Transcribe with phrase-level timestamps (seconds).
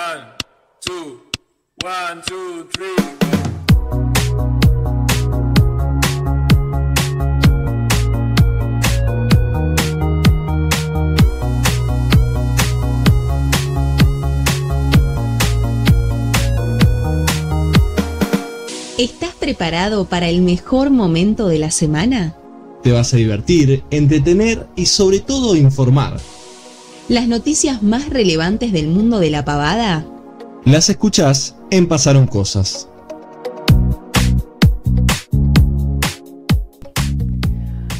[0.00, 0.24] One,
[0.80, 1.20] two,
[1.84, 2.96] one, two, three.
[18.96, 22.34] ¿Estás preparado para el mejor momento de la semana?
[22.82, 26.18] Te vas a divertir, entretener y sobre todo informar.
[27.10, 30.06] ¿Las noticias más relevantes del mundo de la pavada?
[30.64, 32.88] Las escuchás en Pasaron Cosas.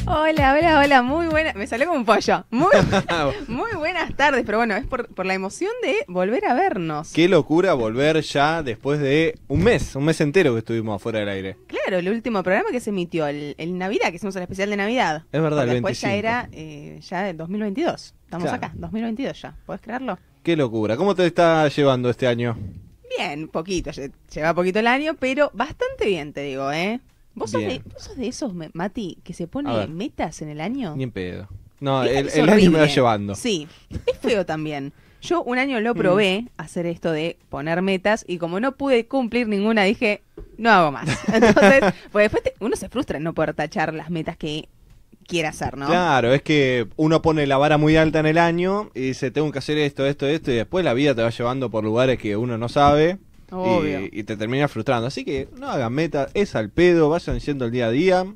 [0.06, 1.52] Hola, hola, hola, muy buena.
[1.54, 2.44] Me salió como un pollo.
[2.50, 2.70] Muy,
[3.48, 7.12] muy buenas tardes, pero bueno, es por, por la emoción de volver a vernos.
[7.12, 11.30] Qué locura volver ya después de un mes, un mes entero que estuvimos afuera del
[11.30, 11.56] aire.
[11.66, 14.76] Claro, el último programa que se emitió, el, el Navidad, que hicimos el especial de
[14.76, 15.24] Navidad.
[15.32, 16.28] Es verdad, Porque el después ya 25.
[16.28, 18.14] era eh, ya el 2022.
[18.30, 18.64] Estamos Claro.
[18.66, 19.56] acá, 2022 ya.
[19.66, 20.16] ¿Puedes creerlo?
[20.44, 20.96] Qué locura.
[20.96, 22.56] ¿Cómo te está llevando este año?
[23.18, 27.00] Bien, poquito, lle- lleva poquito el año, pero bastante bien, te digo, ¿eh?
[27.34, 30.94] ¿Vos sos, de, vos sos de esos, Mati, que se pone metas en el año?
[30.94, 31.48] Ni en pedo.
[31.80, 33.34] No, el, año me va llevando.
[33.34, 33.66] Sí,
[34.06, 34.92] es feo también.
[35.22, 39.48] Yo un año lo probé hacer esto de poner metas y como no pude cumplir
[39.48, 40.22] ninguna dije,
[40.56, 41.08] no hago más.
[41.32, 41.80] Entonces,
[42.12, 44.68] pues después te- uno se frustra en no poder tachar las metas que
[45.30, 45.86] quiere hacer, ¿no?
[45.86, 49.50] Claro, es que uno pone la vara muy alta en el año y dice, tengo
[49.52, 52.36] que hacer esto, esto, esto, y después la vida te va llevando por lugares que
[52.36, 53.18] uno no sabe
[53.50, 54.00] Obvio.
[54.00, 55.06] y, y te termina frustrando.
[55.06, 58.26] Así que no hagan meta, es al pedo, vayan yendo el día a día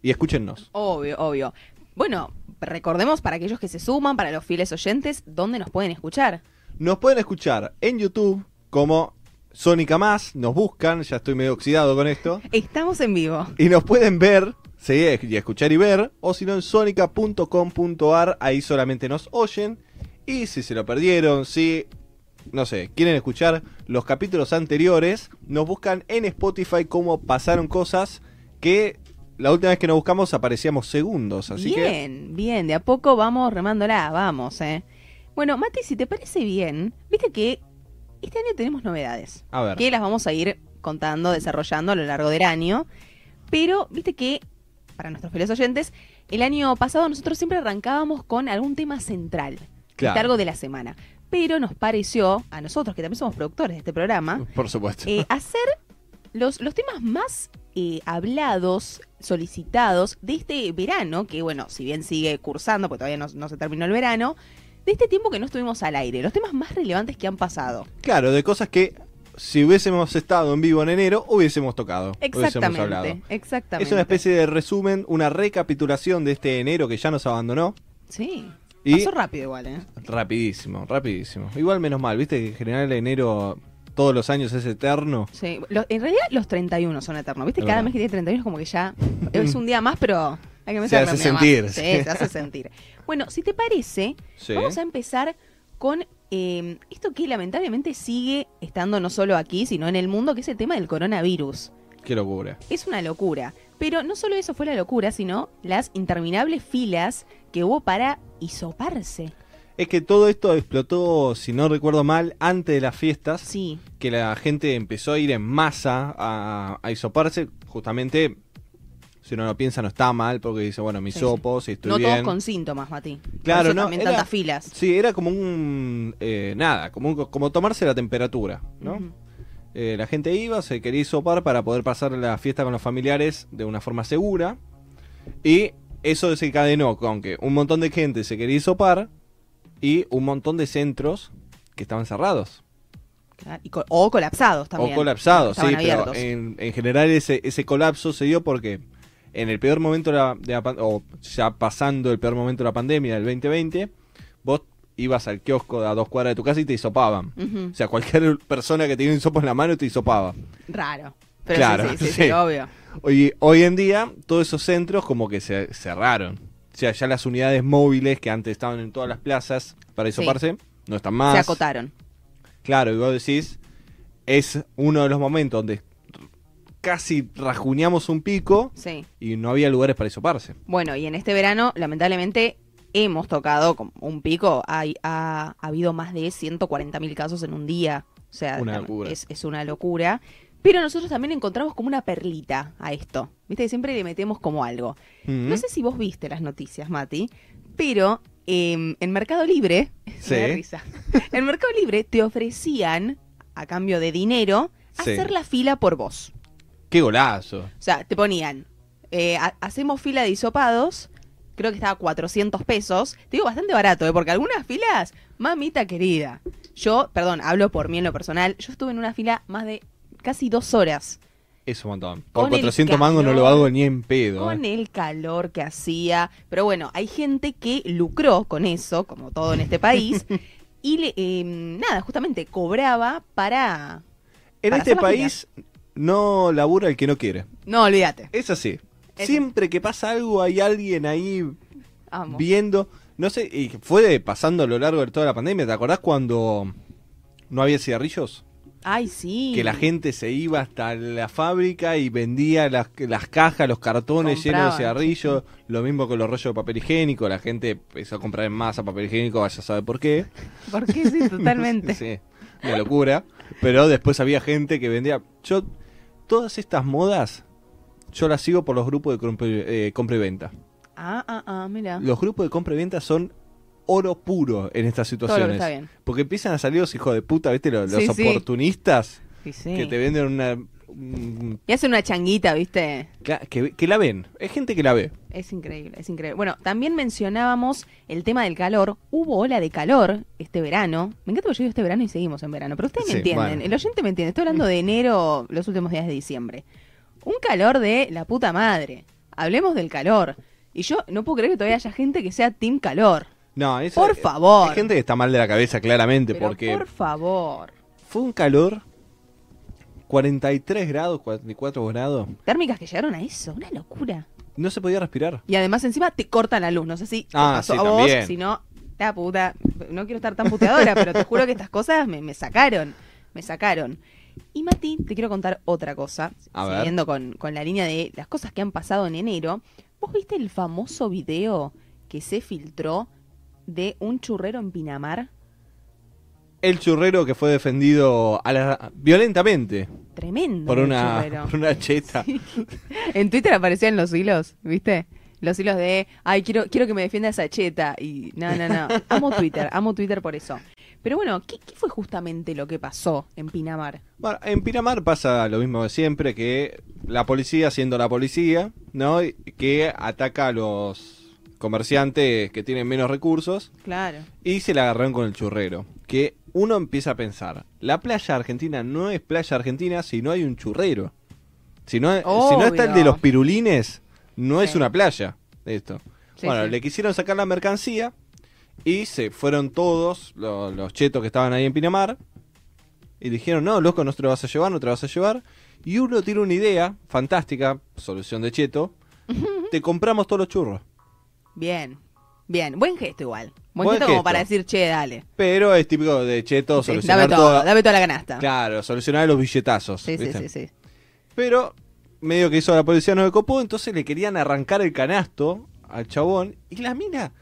[0.00, 0.70] y escúchennos.
[0.72, 1.52] Obvio, obvio.
[1.94, 6.42] Bueno, recordemos para aquellos que se suman, para los fieles oyentes, dónde nos pueden escuchar.
[6.78, 9.14] Nos pueden escuchar en YouTube como
[9.52, 12.40] Sónica Más, nos buscan, ya estoy medio oxidado con esto.
[12.52, 13.46] Estamos en vivo.
[13.58, 18.60] Y nos pueden ver, sí, y escuchar y ver, o si no en sonica.com.ar, ahí
[18.60, 19.78] solamente nos oyen.
[20.26, 21.86] Y si se lo perdieron, si,
[22.52, 28.22] no sé, quieren escuchar los capítulos anteriores, nos buscan en Spotify como pasaron cosas
[28.60, 28.98] que
[29.38, 31.80] la última vez que nos buscamos aparecíamos segundos, así que...
[31.80, 34.84] bien, bien, de a poco vamos remándola, vamos, ¿eh?
[35.34, 37.60] Bueno, Mati, si te parece bien, viste que
[38.20, 39.44] este año tenemos novedades.
[39.50, 39.76] A ver.
[39.78, 42.86] que las vamos a ir contando, desarrollando a lo largo del año.
[43.50, 44.40] Pero, viste que,
[44.92, 45.92] para nuestros fieles oyentes,
[46.30, 49.56] el año pasado nosotros siempre arrancábamos con algún tema central,
[49.96, 50.14] Claro.
[50.14, 50.20] ¿viste?
[50.20, 50.96] algo de la semana.
[51.30, 55.04] Pero nos pareció, a nosotros que también somos productores de este programa, Por supuesto.
[55.06, 55.60] eh, hacer
[56.34, 62.38] los, los temas más eh, hablados, solicitados de este verano, que bueno, si bien sigue
[62.38, 64.36] cursando, porque todavía no, no se terminó el verano,
[64.84, 67.86] de este tiempo que no estuvimos al aire, los temas más relevantes que han pasado.
[68.00, 68.94] Claro, de cosas que
[69.36, 72.12] si hubiésemos estado en vivo en enero, hubiésemos tocado.
[72.20, 73.04] Hubiésemos hablado.
[73.06, 73.84] Exactamente, exactamente.
[73.88, 77.74] Es una especie de resumen, una recapitulación de este enero que ya nos abandonó.
[78.08, 78.46] Sí.
[78.84, 79.80] Y Pasó rápido igual, ¿eh?
[80.04, 81.50] rapidísimo, rapidísimo.
[81.56, 83.58] Igual menos mal, viste que en general enero
[83.94, 85.26] todos los años es eterno.
[85.32, 85.60] Sí.
[85.68, 87.46] Lo- en realidad los 31 son eternos.
[87.46, 87.62] ¿Viste?
[87.64, 88.94] Cada mes que tiene 31 es como que ya
[89.32, 92.02] es un día más, pero hay que Se hace sentir, Sí, sí.
[92.04, 92.70] se hace sentir.
[93.06, 94.54] Bueno, si te parece, Sí.
[94.54, 95.36] vamos a empezar
[95.78, 96.04] con
[96.34, 100.48] eh, esto que lamentablemente sigue estando no solo aquí, sino en el mundo, que es
[100.48, 101.72] el tema del coronavirus.
[102.02, 102.58] Qué locura.
[102.70, 103.52] Es una locura.
[103.78, 109.34] Pero no solo eso fue la locura, sino las interminables filas que hubo para hisoparse.
[109.76, 113.42] Es que todo esto explotó, si no recuerdo mal, antes de las fiestas.
[113.42, 113.78] Sí.
[113.98, 117.48] Que la gente empezó a ir en masa a, a hisoparse.
[117.66, 118.38] Justamente,
[119.22, 121.90] si uno lo piensa, no está mal, porque dice, bueno, mis Sí, sopos, y estoy
[121.92, 122.10] no bien.
[122.10, 123.16] todos con síntomas, Mati.
[123.16, 124.68] Por Claro, eso no, También era- tantas filas.
[124.74, 126.14] Sí, era como un.
[126.20, 128.98] eh, nada, como, un- como tomarse la temperatura, ¿no?
[129.74, 133.48] Eh, la gente iba, se quería hisopar para poder pasar la fiesta con los familiares
[133.52, 134.58] de una forma segura.
[135.44, 135.70] Y
[136.02, 139.08] eso desencadenó con que un montón de gente se quería hisopar
[139.80, 141.30] y un montón de centros
[141.76, 142.62] que estaban cerrados.
[143.36, 144.92] Claro, y co- o colapsados también.
[144.92, 148.80] O colapsados, sí, pero en, en general ese, ese colapso se dio porque
[149.32, 152.68] en el peor momento de la, de la o ya pasando el peor momento de
[152.68, 153.88] la pandemia del 2020,
[154.42, 154.62] vos
[154.96, 157.32] ibas al kiosco a dos cuadras de tu casa y te hisopaban.
[157.72, 160.34] O sea, cualquier persona que tenía un hisopo en la mano te hisopaba.
[160.68, 161.14] Raro.
[161.44, 162.30] Pero Claro, sí, sí, sí, sí.
[162.30, 162.68] obvio.
[163.00, 166.38] Hoy, hoy en día, todos esos centros como que se cerraron.
[166.72, 170.56] O sea, ya las unidades móviles que antes estaban en todas las plazas para hisoparse,
[170.86, 171.34] no están más.
[171.34, 171.92] Se acotaron.
[172.62, 173.58] Claro, y vos decís,
[174.26, 175.82] es uno de los momentos donde
[176.82, 179.06] casi rajuñamos un pico Sí.
[179.20, 180.54] y no había lugares para hisoparse.
[180.66, 182.58] Bueno, y en este verano, lamentablemente,
[182.92, 184.62] hemos tocado un pico.
[184.66, 188.04] Hay, ha, ha habido más de 140.000 casos en un día.
[188.18, 189.10] O sea, Una tam- locura.
[189.10, 190.20] Es, es una locura.
[190.60, 193.30] Pero nosotros también encontramos como una perlita a esto.
[193.48, 194.96] Viste que siempre le metemos como algo.
[195.24, 195.48] Mm.
[195.48, 197.28] No sé si vos viste las noticias, Mati,
[197.76, 199.90] pero em, en Mercado Libre,
[200.20, 200.30] Sí.
[200.34, 200.84] me da risa.
[201.32, 203.18] En Mercado Libre te ofrecían,
[203.54, 205.12] a cambio de dinero, Sí.
[205.12, 206.32] hacer la fila por vos.
[206.92, 207.60] Qué golazo.
[207.60, 208.66] O sea, te ponían,
[209.10, 211.08] eh, ha- hacemos fila de hisopados,
[211.54, 213.14] creo que estaba a 400 pesos.
[213.30, 214.12] Te digo bastante barato, ¿eh?
[214.12, 216.42] porque algunas filas, mamita querida.
[216.74, 219.82] Yo, perdón, hablo por mí en lo personal, yo estuve en una fila más de
[220.22, 221.18] casi dos horas.
[221.64, 222.24] Es un montón.
[222.30, 224.44] Por Con el 400 mangos no lo calor, hago ni en pedo.
[224.44, 224.74] Con eh.
[224.74, 226.30] el calor que hacía.
[226.50, 230.26] Pero bueno, hay gente que lucró con eso, como todo en este país.
[230.82, 234.02] y le, eh, nada, justamente cobraba para...
[234.60, 235.48] En para este hacer país
[235.94, 237.44] no labura el que no quiere.
[237.66, 238.28] No, olvídate.
[238.32, 238.78] Es así.
[239.16, 241.44] Es- Siempre que pasa algo hay alguien ahí
[242.38, 242.88] viendo.
[243.16, 245.66] No sé, y fue pasando a lo largo de toda la pandemia.
[245.66, 246.72] ¿Te acordás cuando
[247.50, 248.44] no había cigarrillos?
[248.84, 249.52] Ay, sí.
[249.54, 254.42] Que la gente se iba hasta la fábrica y vendía las, las cajas, los cartones
[254.42, 255.44] llenos de cigarrillos.
[255.68, 257.28] Lo mismo con los rollos de papel higiénico.
[257.28, 260.26] La gente empezó a comprar en masa papel higiénico, vaya a saber por qué.
[260.72, 261.08] ¿Por qué?
[261.08, 261.94] Sí, totalmente.
[261.94, 262.18] Sí,
[262.64, 263.24] una locura.
[263.60, 265.22] Pero después había gente que vendía.
[265.44, 265.62] Yo,
[266.26, 267.44] todas estas modas,
[268.12, 270.50] yo las sigo por los grupos de compra, eh, compra y venta.
[270.96, 271.98] Ah, ah, ah, mira.
[272.00, 273.32] Los grupos de compra y venta son
[273.86, 275.56] oro puro en estas Todo lo que situaciones.
[275.56, 275.88] está bien.
[276.04, 277.70] Porque empiezan a salir los hijos de puta, ¿viste?
[277.70, 279.74] Los, Sí, oportunistas Sí, sí.
[279.74, 280.56] que te venden una.
[280.92, 283.08] Un- Y hace una changuita, ¿viste?
[283.48, 284.26] que, que la ven.
[284.40, 285.10] Hay gente que la ve.
[285.30, 286.34] Es increíble, es increíble.
[286.36, 288.96] Bueno, también mencionábamos el tema del calor.
[289.10, 291.12] Hubo ola de calor este verano.
[291.24, 293.18] Me encanta que yo digo este verano y seguimos en verano, pero ustedes me Sí,
[293.18, 293.46] entienden.
[293.48, 293.62] bueno.
[293.64, 294.28] El oyente me entiende.
[294.28, 296.64] Estoy hablando de enero, los últimos días de diciembre.
[297.24, 299.04] Un calor de la puta madre.
[299.34, 300.36] Hablemos del calor.
[300.74, 303.26] Y yo no puedo creer que todavía haya gente que sea team calor.
[303.54, 304.70] No, eso- Por favor.
[304.70, 307.72] Hay gente que está mal de la cabeza, claramente, Pero porque por favor.
[308.08, 308.80] fue un calor.
[310.12, 312.28] 43 grados, 44 grados.
[312.44, 314.26] Térmicas que llegaron a eso, una locura.
[314.58, 315.42] No se podía respirar.
[315.46, 316.86] Y además encima te cortan la luz.
[316.86, 318.60] No sé si Ah, pasó sí, a vos, si no,
[318.98, 319.54] la puta.
[319.88, 322.94] No quiero estar tan puteadora, pero te juro que estas cosas me, me sacaron.
[323.32, 323.96] Me sacaron.
[324.52, 326.32] Y Mati, te quiero contar otra cosa.
[326.52, 329.62] A siguiendo con, con la línea de las cosas que han pasado en enero.
[329.98, 331.72] ¿Vos viste el famoso video
[332.10, 333.08] que se filtró
[333.66, 335.30] de un churrero en Pinamar?
[336.62, 340.66] El churrero que fue defendido a la- violentamente Tremendo.
[340.66, 342.24] por una, por una cheta.
[343.14, 345.06] En Twitter aparecían los hilos, ¿viste?
[345.40, 347.96] Los hilos de, ay, quiero, quiero que me defienda esa cheta.
[347.98, 348.86] Y no, no, no.
[349.08, 350.58] Amo Twitter, amo Twitter por eso.
[351.02, 354.00] Pero bueno, ¿qué, qué fue justamente lo que pasó en Pinamar?
[354.18, 359.18] Bueno, en Pinamar pasa lo mismo de siempre, que la policía siendo la policía, ¿no?
[359.56, 361.18] Que ataca a los
[361.58, 364.18] comerciantes que tienen menos recursos Claro.
[364.44, 365.86] y se la agarraron con el churrero.
[366.06, 370.44] Que uno empieza a pensar, la playa argentina no es playa argentina si no hay
[370.44, 371.12] un churrero.
[371.86, 374.02] Si no, si no está el de los pirulines,
[374.36, 375.36] no es una playa.
[375.64, 376.00] Esto.
[376.36, 376.70] Sí, bueno, sí.
[376.70, 378.12] le quisieron sacar la mercancía
[378.84, 382.18] y se fueron todos lo- los, chetos que estaban ahí en Pinamar
[383.20, 385.06] y dijeron, no, loco, no te lo vas a llevar, no te lo vas a
[385.08, 385.42] llevar.
[385.84, 388.94] Y uno tiene una idea fantástica, solución de cheto,
[389.70, 390.80] te compramos todos los churros.
[391.54, 391.98] Bien.
[392.52, 392.78] Bien.
[392.78, 393.50] Buen gesto igual.
[393.72, 395.24] Buen, Buen gesto, como para decir, che, dale.
[395.36, 398.38] Pero es típico de cheto Sí, solucionar dame todo, todo- dame toda la canasta.
[398.38, 400.02] Claro, solucionar los billetazos.
[400.02, 400.48] sí, sí, ¿viste?
[400.48, 400.70] sí, sí.
[401.34, 401.74] Pero
[402.20, 406.06] medio que hizo la policía no le copó, entonces le querían arrancar el canasto al
[406.06, 407.32] chabón y la mina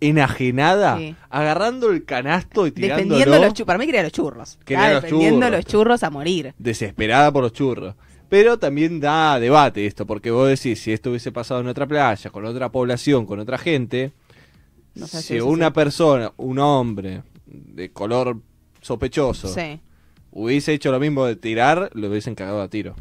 [0.00, 1.14] enajenada, Sí.
[1.30, 3.66] agarrando el canasto y tirándolo, Defendiendo los churros.
[3.66, 4.58] Para mí quería los churros.
[4.64, 5.50] Quería los defendiendo churros.
[5.58, 6.54] los churros a morir.
[6.58, 7.94] desesperada por los churros.
[8.28, 12.30] Pero también da debate esto, porque vos decís, si esto hubiese pasado en otra playa,
[12.30, 14.10] con otra población, con otra gente,
[14.96, 18.38] No sé, si una persona, un hombre de color
[18.80, 19.80] sospechoso, Sí.
[20.30, 22.94] hubiese hecho lo mismo de tirar, lo hubiesen cagado a tiro.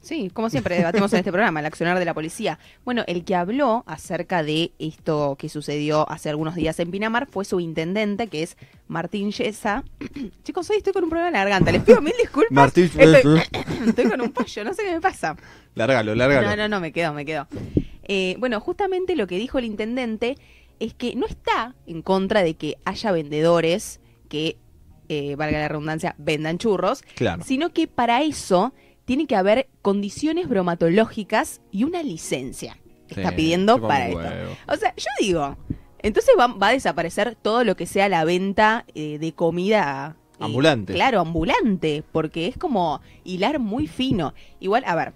[0.00, 2.58] Sí, como siempre debatimos en este programa, el accionar de la policía.
[2.84, 7.46] Bueno, el que habló acerca de esto que sucedió hace algunos días en Pinamar fue
[7.46, 9.82] su intendente, que es Martín Yesa.
[10.44, 12.52] Chicos, hoy estoy con un problema en la garganta, les pido mil disculpas.
[12.52, 13.40] Martín estoy,
[13.88, 15.36] estoy con un pollo, no sé qué me pasa.
[15.74, 16.48] Lárgalo, lárgalo.
[16.50, 17.48] No, no, no, me quedo, me quedo.
[18.02, 20.36] Eh, bueno, justamente lo que dijo el intendente
[20.80, 24.58] es que no está en contra de que haya vendedores que,
[25.08, 27.42] eh, valga la redundancia, vendan churros, Claro.
[27.44, 28.72] sino que para eso
[29.04, 32.78] tiene que haber condiciones bromatológicas y una licencia.
[33.08, 34.18] Está Sí, pidiendo chupa para esto.
[34.18, 34.56] huevo.
[34.68, 35.56] O sea, yo digo,
[35.98, 40.16] entonces va, va a desaparecer todo lo que sea la venta eh, de comida.
[40.32, 40.94] eh, Ambulante.
[40.94, 44.32] claro, ambulante, porque es como hilar muy fino.
[44.58, 45.12] Igual, a ver,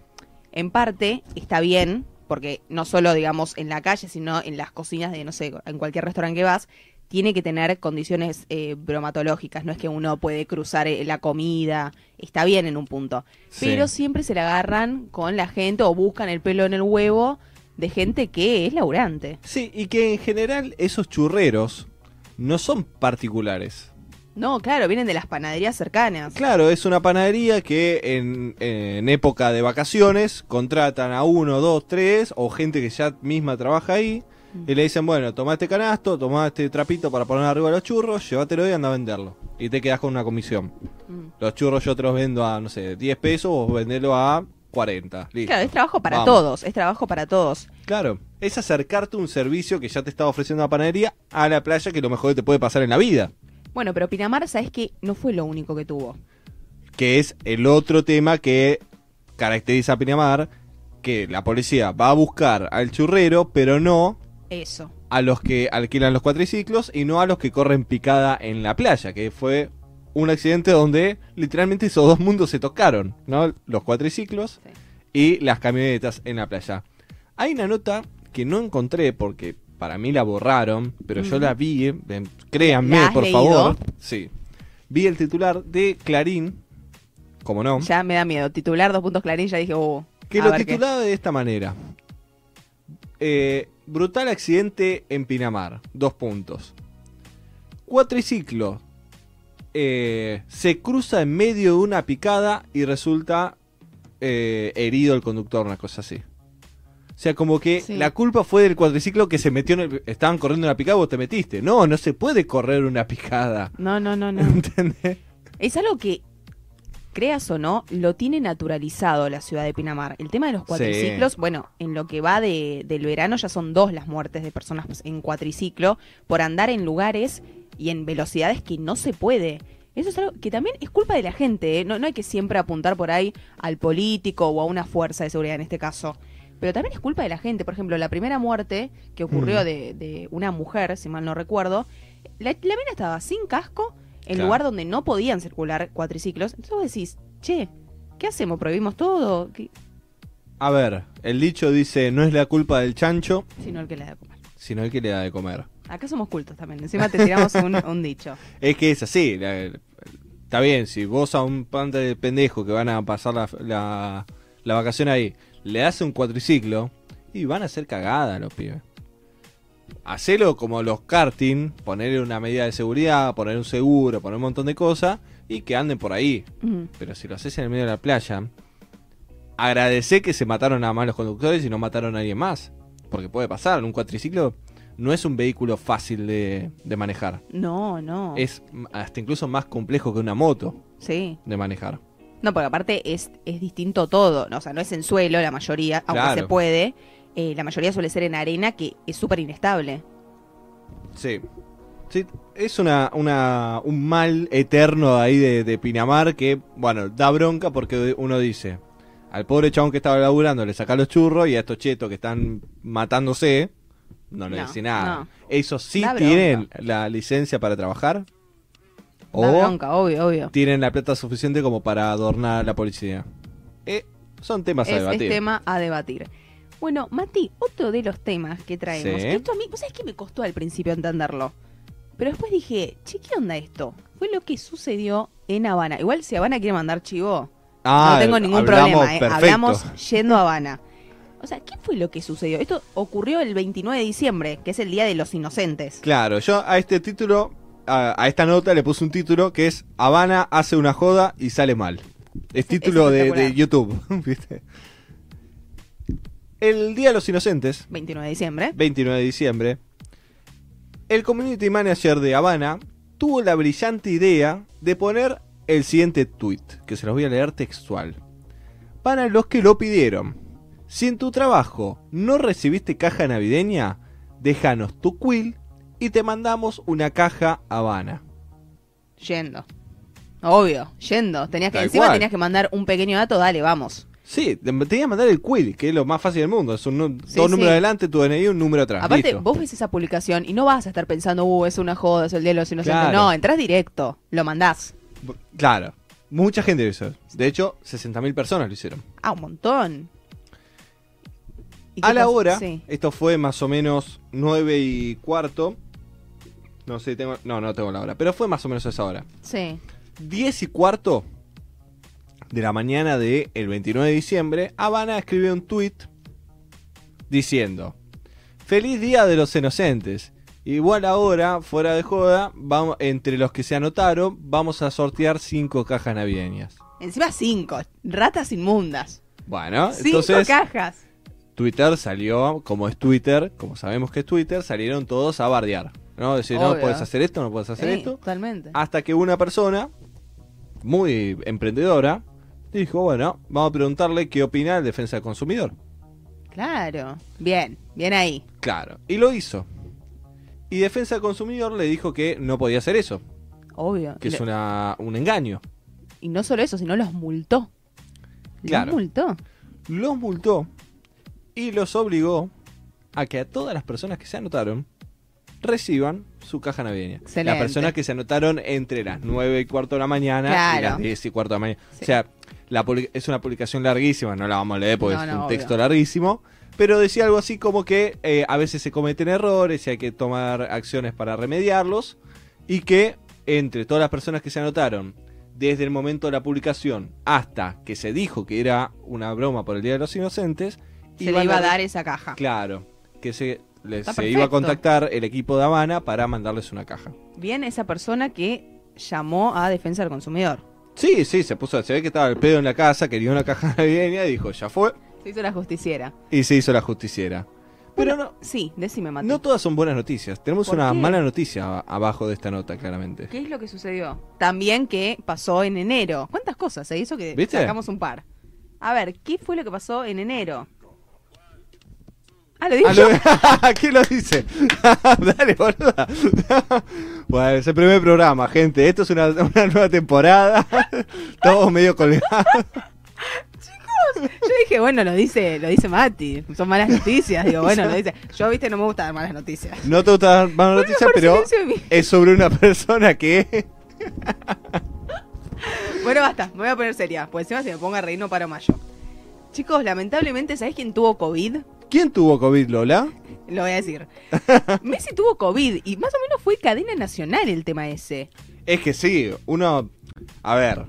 [0.52, 5.10] en parte está bien, porque no solo, digamos, en la calle, sino en las cocinas
[5.10, 6.68] de, no sé, en cualquier restaurante que vas,
[7.08, 11.92] tiene que tener condiciones eh, bromatológicas, no es que uno puede cruzar eh, la comida,
[12.18, 13.64] está bien en un punto, Sí.
[13.66, 17.38] pero siempre se la agarran con la gente o buscan el pelo en el huevo
[17.78, 19.38] de gente que es laburante.
[19.42, 21.86] Sí, y que en general esos churreros
[22.36, 23.90] no son particulares.
[24.38, 26.32] No, claro, vienen de las panaderías cercanas.
[26.32, 32.32] Claro, es una panadería que en, en época de vacaciones contratan a uno, dos, tres,
[32.36, 34.22] o gente que ya misma trabaja ahí,
[34.66, 38.30] y le dicen, bueno, toma este canasto, toma este trapito para poner arriba los churros,
[38.30, 39.36] llévatelo y anda a venderlo.
[39.58, 40.72] Y te quedas con una comisión.
[41.08, 41.28] Mm.
[41.40, 45.30] Los churros yo te los vendo a, no sé, 10 pesos, vos vendelo a 40.
[45.32, 45.48] Listo.
[45.48, 46.34] Claro, es trabajo para Vamos.
[46.34, 47.68] todos, es trabajo para todos.
[47.84, 51.90] Claro, es acercarte un servicio que ya te estaba ofreciendo la panadería a la playa,
[51.90, 53.32] que lo mejor que te puede pasar en la vida.
[53.74, 56.16] Bueno, pero Pinamar, ¿sabes que No fue lo único que tuvo.
[56.96, 58.80] que es el otro tema que
[59.36, 60.48] caracteriza a Pinamar,
[61.00, 64.18] que la policía va a buscar al churrero, pero no
[64.50, 64.90] Eso.
[65.10, 68.74] a los que alquilan los cuatriciclos y no a los que corren picada en la
[68.74, 69.70] playa, que fue
[70.12, 73.54] un accidente donde literalmente esos dos mundos se tocaron, ¿no?
[73.66, 74.70] Los cuatriciclos Sí.
[75.12, 76.82] y las camionetas en la playa.
[77.36, 81.86] Hay una nota que no encontré porque para mí la borraron, pero yo la vi,
[81.88, 81.94] eh,
[82.50, 83.38] créanme, ¿La has por leído?
[83.38, 83.76] favor.
[83.98, 84.30] Sí.
[84.88, 86.62] Vi el titular de Clarín,
[87.44, 88.50] como no, Ya me da miedo.
[88.50, 90.64] Titular, dos puntos clarín, ya dije, uh, que lo qué.
[90.64, 91.74] titulaba de esta manera.
[93.20, 95.80] Eh, brutal accidente en Pinamar.
[95.92, 96.74] Dos puntos.
[97.86, 98.80] Cuatriciclo.
[99.74, 103.56] eh, se cruza en medio de una picada y resulta
[104.20, 106.22] eh, herido el conductor, una cosa así.
[107.18, 107.96] O sea, como que Sí.
[107.96, 110.02] la culpa fue del cuatriciclo que se metió en el...
[110.06, 111.60] Estaban corriendo una picada vos te metiste.
[111.62, 113.72] No, no se puede correr una picada.
[113.76, 114.40] No, no, no, no.
[114.42, 115.18] ¿Entendés?
[115.58, 116.22] es algo que,
[117.12, 120.14] creas o no, lo tiene naturalizado la ciudad de Pinamar.
[120.18, 123.74] El tema de los cuatriciclos, bueno, en lo que va de, del verano ya son
[123.74, 125.98] dos las muertes de personas en cuatriciclo
[126.28, 127.42] por andar en lugares
[127.76, 129.58] y en velocidades que no se puede.
[129.96, 131.84] Eso es algo que también es culpa de la gente, ¿eh?
[131.84, 135.30] no, no hay que siempre apuntar por ahí al político o a una fuerza de
[135.30, 136.16] seguridad en este caso.
[136.60, 137.64] Pero también es culpa de la gente.
[137.64, 139.64] Por ejemplo, la primera muerte que ocurrió Mm.
[139.64, 141.86] de, de una mujer, si mal no recuerdo,
[142.38, 143.94] la, la mina estaba sin casco
[144.26, 144.44] en Claro.
[144.46, 146.52] lugar donde no podían circular cuatriciclos.
[146.54, 147.68] Entonces vos decís, che,
[148.18, 148.58] ¿qué hacemos?
[148.58, 149.50] ¿Prohibimos todo?
[149.52, 149.70] ¿Qué?
[150.58, 154.04] A ver, el dicho dice, no es la culpa del chancho, Sino el que le
[154.04, 154.38] da de comer.
[154.56, 155.64] sino el que le da de comer.
[155.88, 156.82] Acá somos cultos también.
[156.82, 158.36] Encima te tiramos un, un dicho.
[158.60, 159.38] Es que es así.
[159.38, 159.70] la-
[160.44, 164.26] está bien, si vos a un pante de pendejo que van a pasar la, la,
[164.64, 165.34] la vacación ahí,
[165.64, 166.90] le das un cuatriciclo
[167.32, 168.82] y van a hacer cagada los pibes.
[170.04, 174.66] Hacelo como los karting, ponerle una medida de seguridad, poner un seguro, poner un montón
[174.66, 176.44] de cosas y que anden por ahí.
[176.98, 178.48] Pero si lo haces en el medio de la playa,
[179.56, 182.72] agradecé que se mataron a malos conductores y no mataron a alguien más.
[183.10, 184.54] Porque puede pasar, un cuatriciclo
[184.98, 187.40] no es un vehículo fácil de, de manejar.
[187.52, 188.34] No, no.
[188.36, 188.62] Es
[188.92, 191.38] hasta incluso más complejo que una moto Sí.
[191.46, 192.00] de manejar.
[192.42, 194.48] No, porque aparte es, es distinto todo.
[194.48, 194.58] ¿no?
[194.58, 196.40] O sea, no es en suelo la mayoría, aunque Claro.
[196.42, 196.94] se puede.
[197.36, 200.02] Eh, la mayoría suele ser en arena, que es súper inestable.
[201.14, 201.40] Sí.
[202.10, 207.70] Sí, es una, una, un mal eterno ahí de, de Pinamar que, bueno, da bronca
[207.70, 208.78] porque uno dice,
[209.30, 212.14] al pobre chabón que estaba laburando le saca los churros y a estos chetos que
[212.14, 213.68] están matándose,
[214.30, 215.16] no le No, dice nada.
[215.18, 215.28] no.
[215.50, 218.24] ¿Esos sí Da tienen la licencia para trabajar?
[219.32, 220.50] Da ¿O bronca, obvio, obvio.
[220.50, 223.24] tienen la plata suficiente como para adornar a la policía?
[223.86, 224.04] Eh,
[224.40, 225.28] son temas a Es, es debatir.
[225.30, 226.28] tema a debatir.
[226.80, 229.20] Bueno, Mati, otro de los temas que traemos.
[229.20, 229.28] Sí.
[229.28, 231.52] Esto a mí, ¿vos sabés que me costó al principio entenderlo?
[232.16, 233.94] Pero después dije, che, ¿qué onda esto?
[234.18, 235.98] Fue lo que sucedió en Habana.
[236.00, 237.50] Igual si Habana quiere mandar chivo,
[237.84, 239.20] Ah, no tengo ningún problema, ¿eh?
[239.30, 240.80] Hablamos yendo a Habana.
[241.40, 242.58] O sea, ¿qué fue lo que sucedió?
[242.58, 246.00] Esto ocurrió el 29 de diciembre, que es el Día de los Inocentes.
[246.02, 247.52] Claro, yo a este título,
[247.88, 251.50] a, a esta nota le puse un título que es Habana hace una joda y
[251.50, 252.00] sale mal.
[252.52, 253.52] Es título de.
[253.54, 254.62] YouTube, ¿viste?
[256.60, 258.72] El Día de los Inocentes, 29 de diciembre.
[258.74, 259.78] 29 de diciembre,
[261.08, 262.78] el community manager de Habana
[263.16, 267.52] tuvo la brillante idea de poner el siguiente tweet, que se los voy a leer
[267.52, 268.16] textual.
[269.02, 270.36] Para los que lo pidieron,
[270.88, 274.00] si en tu trabajo no recibiste caja navideña,
[274.40, 275.56] déjanos tu quill
[275.98, 278.22] y te mandamos una caja Habana.
[279.26, 279.64] Yendo.
[280.42, 281.48] Obvio, yendo.
[281.48, 282.14] Tenías que, Tal encima cual.
[282.16, 284.06] tenías que mandar un pequeño dato, dale, vamos.
[284.22, 286.74] Sí, te te tenía que mandar el quill, que es lo más fácil del mundo.
[286.74, 287.72] Es un nu- Sí, dos números sí.
[287.72, 289.02] adelante, tu DNI, un número atrás.
[289.02, 289.40] Aparte, listo.
[289.42, 292.32] vos ves esa publicación y no vas a estar pensando, uh, es una joda, es
[292.34, 293.00] el día de los inocentes.
[293.00, 293.16] Claro.
[293.18, 294.94] No, entras directo, lo mandás.
[295.56, 295.94] Claro,
[296.30, 297.12] mucha gente lo hizo.
[297.32, 299.02] De hecho, 60.000 personas lo hicieron.
[299.22, 300.08] Ah, un montón.
[301.94, 302.32] ¿Y qué A la pasó?
[302.32, 302.82] hora, Sí.
[302.86, 305.74] esto fue más o menos 9 y cuarto.
[306.88, 309.04] No sé, tengo, no, no tengo la hora, pero fue más o menos a esa
[309.04, 309.24] hora.
[309.42, 309.78] Sí.
[310.20, 311.22] 10 y cuarto
[312.50, 315.92] de la mañana del 29 de diciembre, Habana escribió un tweet
[317.28, 317.94] diciendo:
[318.64, 320.32] Feliz Día de los Inocentes.
[320.64, 325.84] Igual ahora, fuera de joda, vamos, entre los que se anotaron, vamos a sortear cinco
[325.84, 326.76] cajas navideñas.
[327.00, 327.80] Encima cinco.
[328.02, 329.22] Ratas inmundas.
[329.46, 331.04] Bueno, Cinco entonces cajas.
[331.54, 335.90] Twitter salió, como es Twitter, como sabemos que es Twitter, salieron todos a bardear.
[336.18, 336.36] ¿No?
[336.36, 338.12] Decir, no puedes hacer esto, no puedes hacer Sí, esto.
[338.16, 338.70] Totalmente.
[338.74, 339.88] Hasta que una persona,
[340.82, 342.22] muy emprendedora,
[342.72, 345.72] dijo, bueno, vamos a preguntarle qué opina el defensa del consumidor.
[346.50, 347.16] Claro.
[347.38, 348.44] Bien, bien ahí.
[348.60, 349.64] Claro, y lo hizo.
[350.70, 353.20] Y defensa del consumidor le dijo que no podía hacer eso,
[353.74, 354.16] Obvio.
[354.20, 355.60] que es una, un engaño.
[356.20, 357.70] Y no solo eso, sino los multó.
[358.66, 358.86] Claro.
[358.86, 359.36] Los multó.
[359.88, 360.66] Los multó
[361.54, 362.50] y los obligó
[363.14, 364.84] a que a todas las personas que se anotaron
[365.60, 367.16] reciban su caja navideña.
[367.16, 367.50] Excelente.
[367.58, 370.98] Las personas que se anotaron entre las 9 y cuarto de la mañana y las
[370.98, 371.80] 10 y cuarto de la mañana.
[371.92, 371.98] Sí.
[372.02, 372.26] O sea,
[372.68, 375.40] la es una publicación larguísima, no la vamos a leer porque No, es no, un
[375.42, 375.56] obvio.
[375.56, 376.42] texto larguísimo.
[376.76, 380.12] Pero decía algo así como que eh, a veces se cometen errores y hay que
[380.12, 382.18] tomar acciones para remediarlos.
[382.68, 385.14] Y que entre todas las personas que se anotaron,
[385.56, 389.74] desde el momento de la publicación hasta que se dijo que era una broma por
[389.76, 390.78] el Día de los Inocentes,
[391.18, 392.36] Se le iba a dar esa caja.
[392.36, 392.86] Claro,
[393.20, 396.84] que se, le- Está se iba a contactar el equipo de Habana para mandarles una
[396.84, 397.12] caja.
[397.36, 400.58] Bien esa persona que llamó a defensa del consumidor.
[400.94, 403.44] Sí, sí, se puso, se ve que estaba el pedo en la casa, quería una
[403.44, 404.92] caja navideña y dijo, ya fue,
[405.22, 406.12] Se hizo la justiciera.
[406.30, 407.46] y se hizo la justiciera.
[407.94, 409.26] Pero no, Sí, decime, Mati.
[409.26, 410.42] no todas son buenas noticias.
[410.44, 410.98] Tenemos ¿Por una qué?
[410.98, 413.26] mala noticia abajo de esta nota, claramente.
[413.28, 414.20] ¿Qué es lo que sucedió?
[414.38, 416.28] También que pasó en enero.
[416.30, 417.58] ¿Cuántas cosas se hizo que ¿Viste?
[417.58, 418.24] sacamos un par?
[418.78, 420.68] A ver, ¿qué fue lo que pasó en enero?
[422.60, 424.44] Ah, lo dije Ah, ¿Quién lo dice?
[425.18, 426.08] Dale, boluda.
[427.28, 428.88] bueno, es el primer programa, gente.
[428.88, 430.66] Esto es una, una nueva temporada.
[431.42, 432.64] Todos medio colgados.
[434.16, 436.42] Yo dije, bueno, lo dice, lo dice Mati.
[436.56, 437.44] Son malas noticias.
[437.44, 438.14] Digo, bueno, lo dice.
[438.36, 439.84] Yo, viste, no me gustan las malas noticias.
[439.84, 441.44] No te gusta dar más noticias, pero
[441.90, 443.66] es sobre una persona que...
[446.02, 447.28] Bueno, basta, me voy a poner seria.
[447.30, 448.74] Pues encima si me pongo a reír no paro más yo.
[449.52, 451.58] Chicos, lamentablemente, ¿sabés quién tuvo COVID?
[451.90, 453.08] ¿Quién tuvo COVID, Lola?
[453.48, 454.06] Lo voy a decir.
[454.82, 458.28] Messi tuvo COVID y más o menos fue cadena nacional el tema ese.
[458.66, 459.90] Es que sí, uno...
[460.42, 460.84] A ver,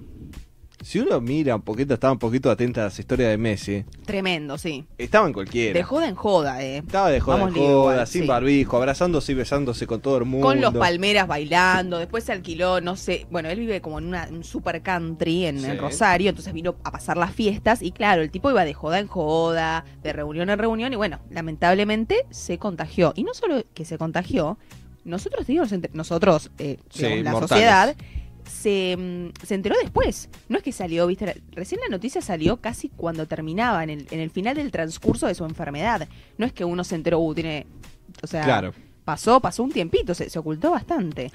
[0.81, 4.57] si uno mira un poquito, estaba un poquito atenta a las historias de Messi, Tremendo,
[4.57, 4.85] sí.
[4.97, 5.73] estaba en cualquiera.
[5.77, 6.77] De joda en joda, eh.
[6.77, 8.27] Estaba de joda, en Vamos joda, igual, sin sí.
[8.27, 10.47] barbijo, abrazándose y besándose con todo el mundo.
[10.47, 14.27] Con los palmeras bailando, después se alquiló, no sé, bueno, él vive como en una,
[14.31, 15.77] un super country en.
[15.79, 19.07] Rosario, entonces vino a pasar las fiestas y claro, el tipo iba de joda en
[19.07, 23.13] joda, de reunión en reunión y bueno, lamentablemente se contagió.
[23.15, 24.57] Y no solo que se contagió,
[25.05, 25.63] nosotros, digo,
[25.93, 27.49] nosotros, eh, Sí, digamos, la mortales.
[27.49, 27.95] sociedad,
[28.49, 30.29] se, mm, se enteró después.
[30.49, 34.19] No es que salió, viste, recién la noticia salió casi cuando terminaba, en el, en
[34.19, 36.07] el final del transcurso de su enfermedad.
[36.37, 37.65] No es que uno se enteró, uh, tiene,
[38.21, 38.73] o sea, Claro.
[39.05, 41.31] pasó, pasó un tiempito, se, se ocultó bastante.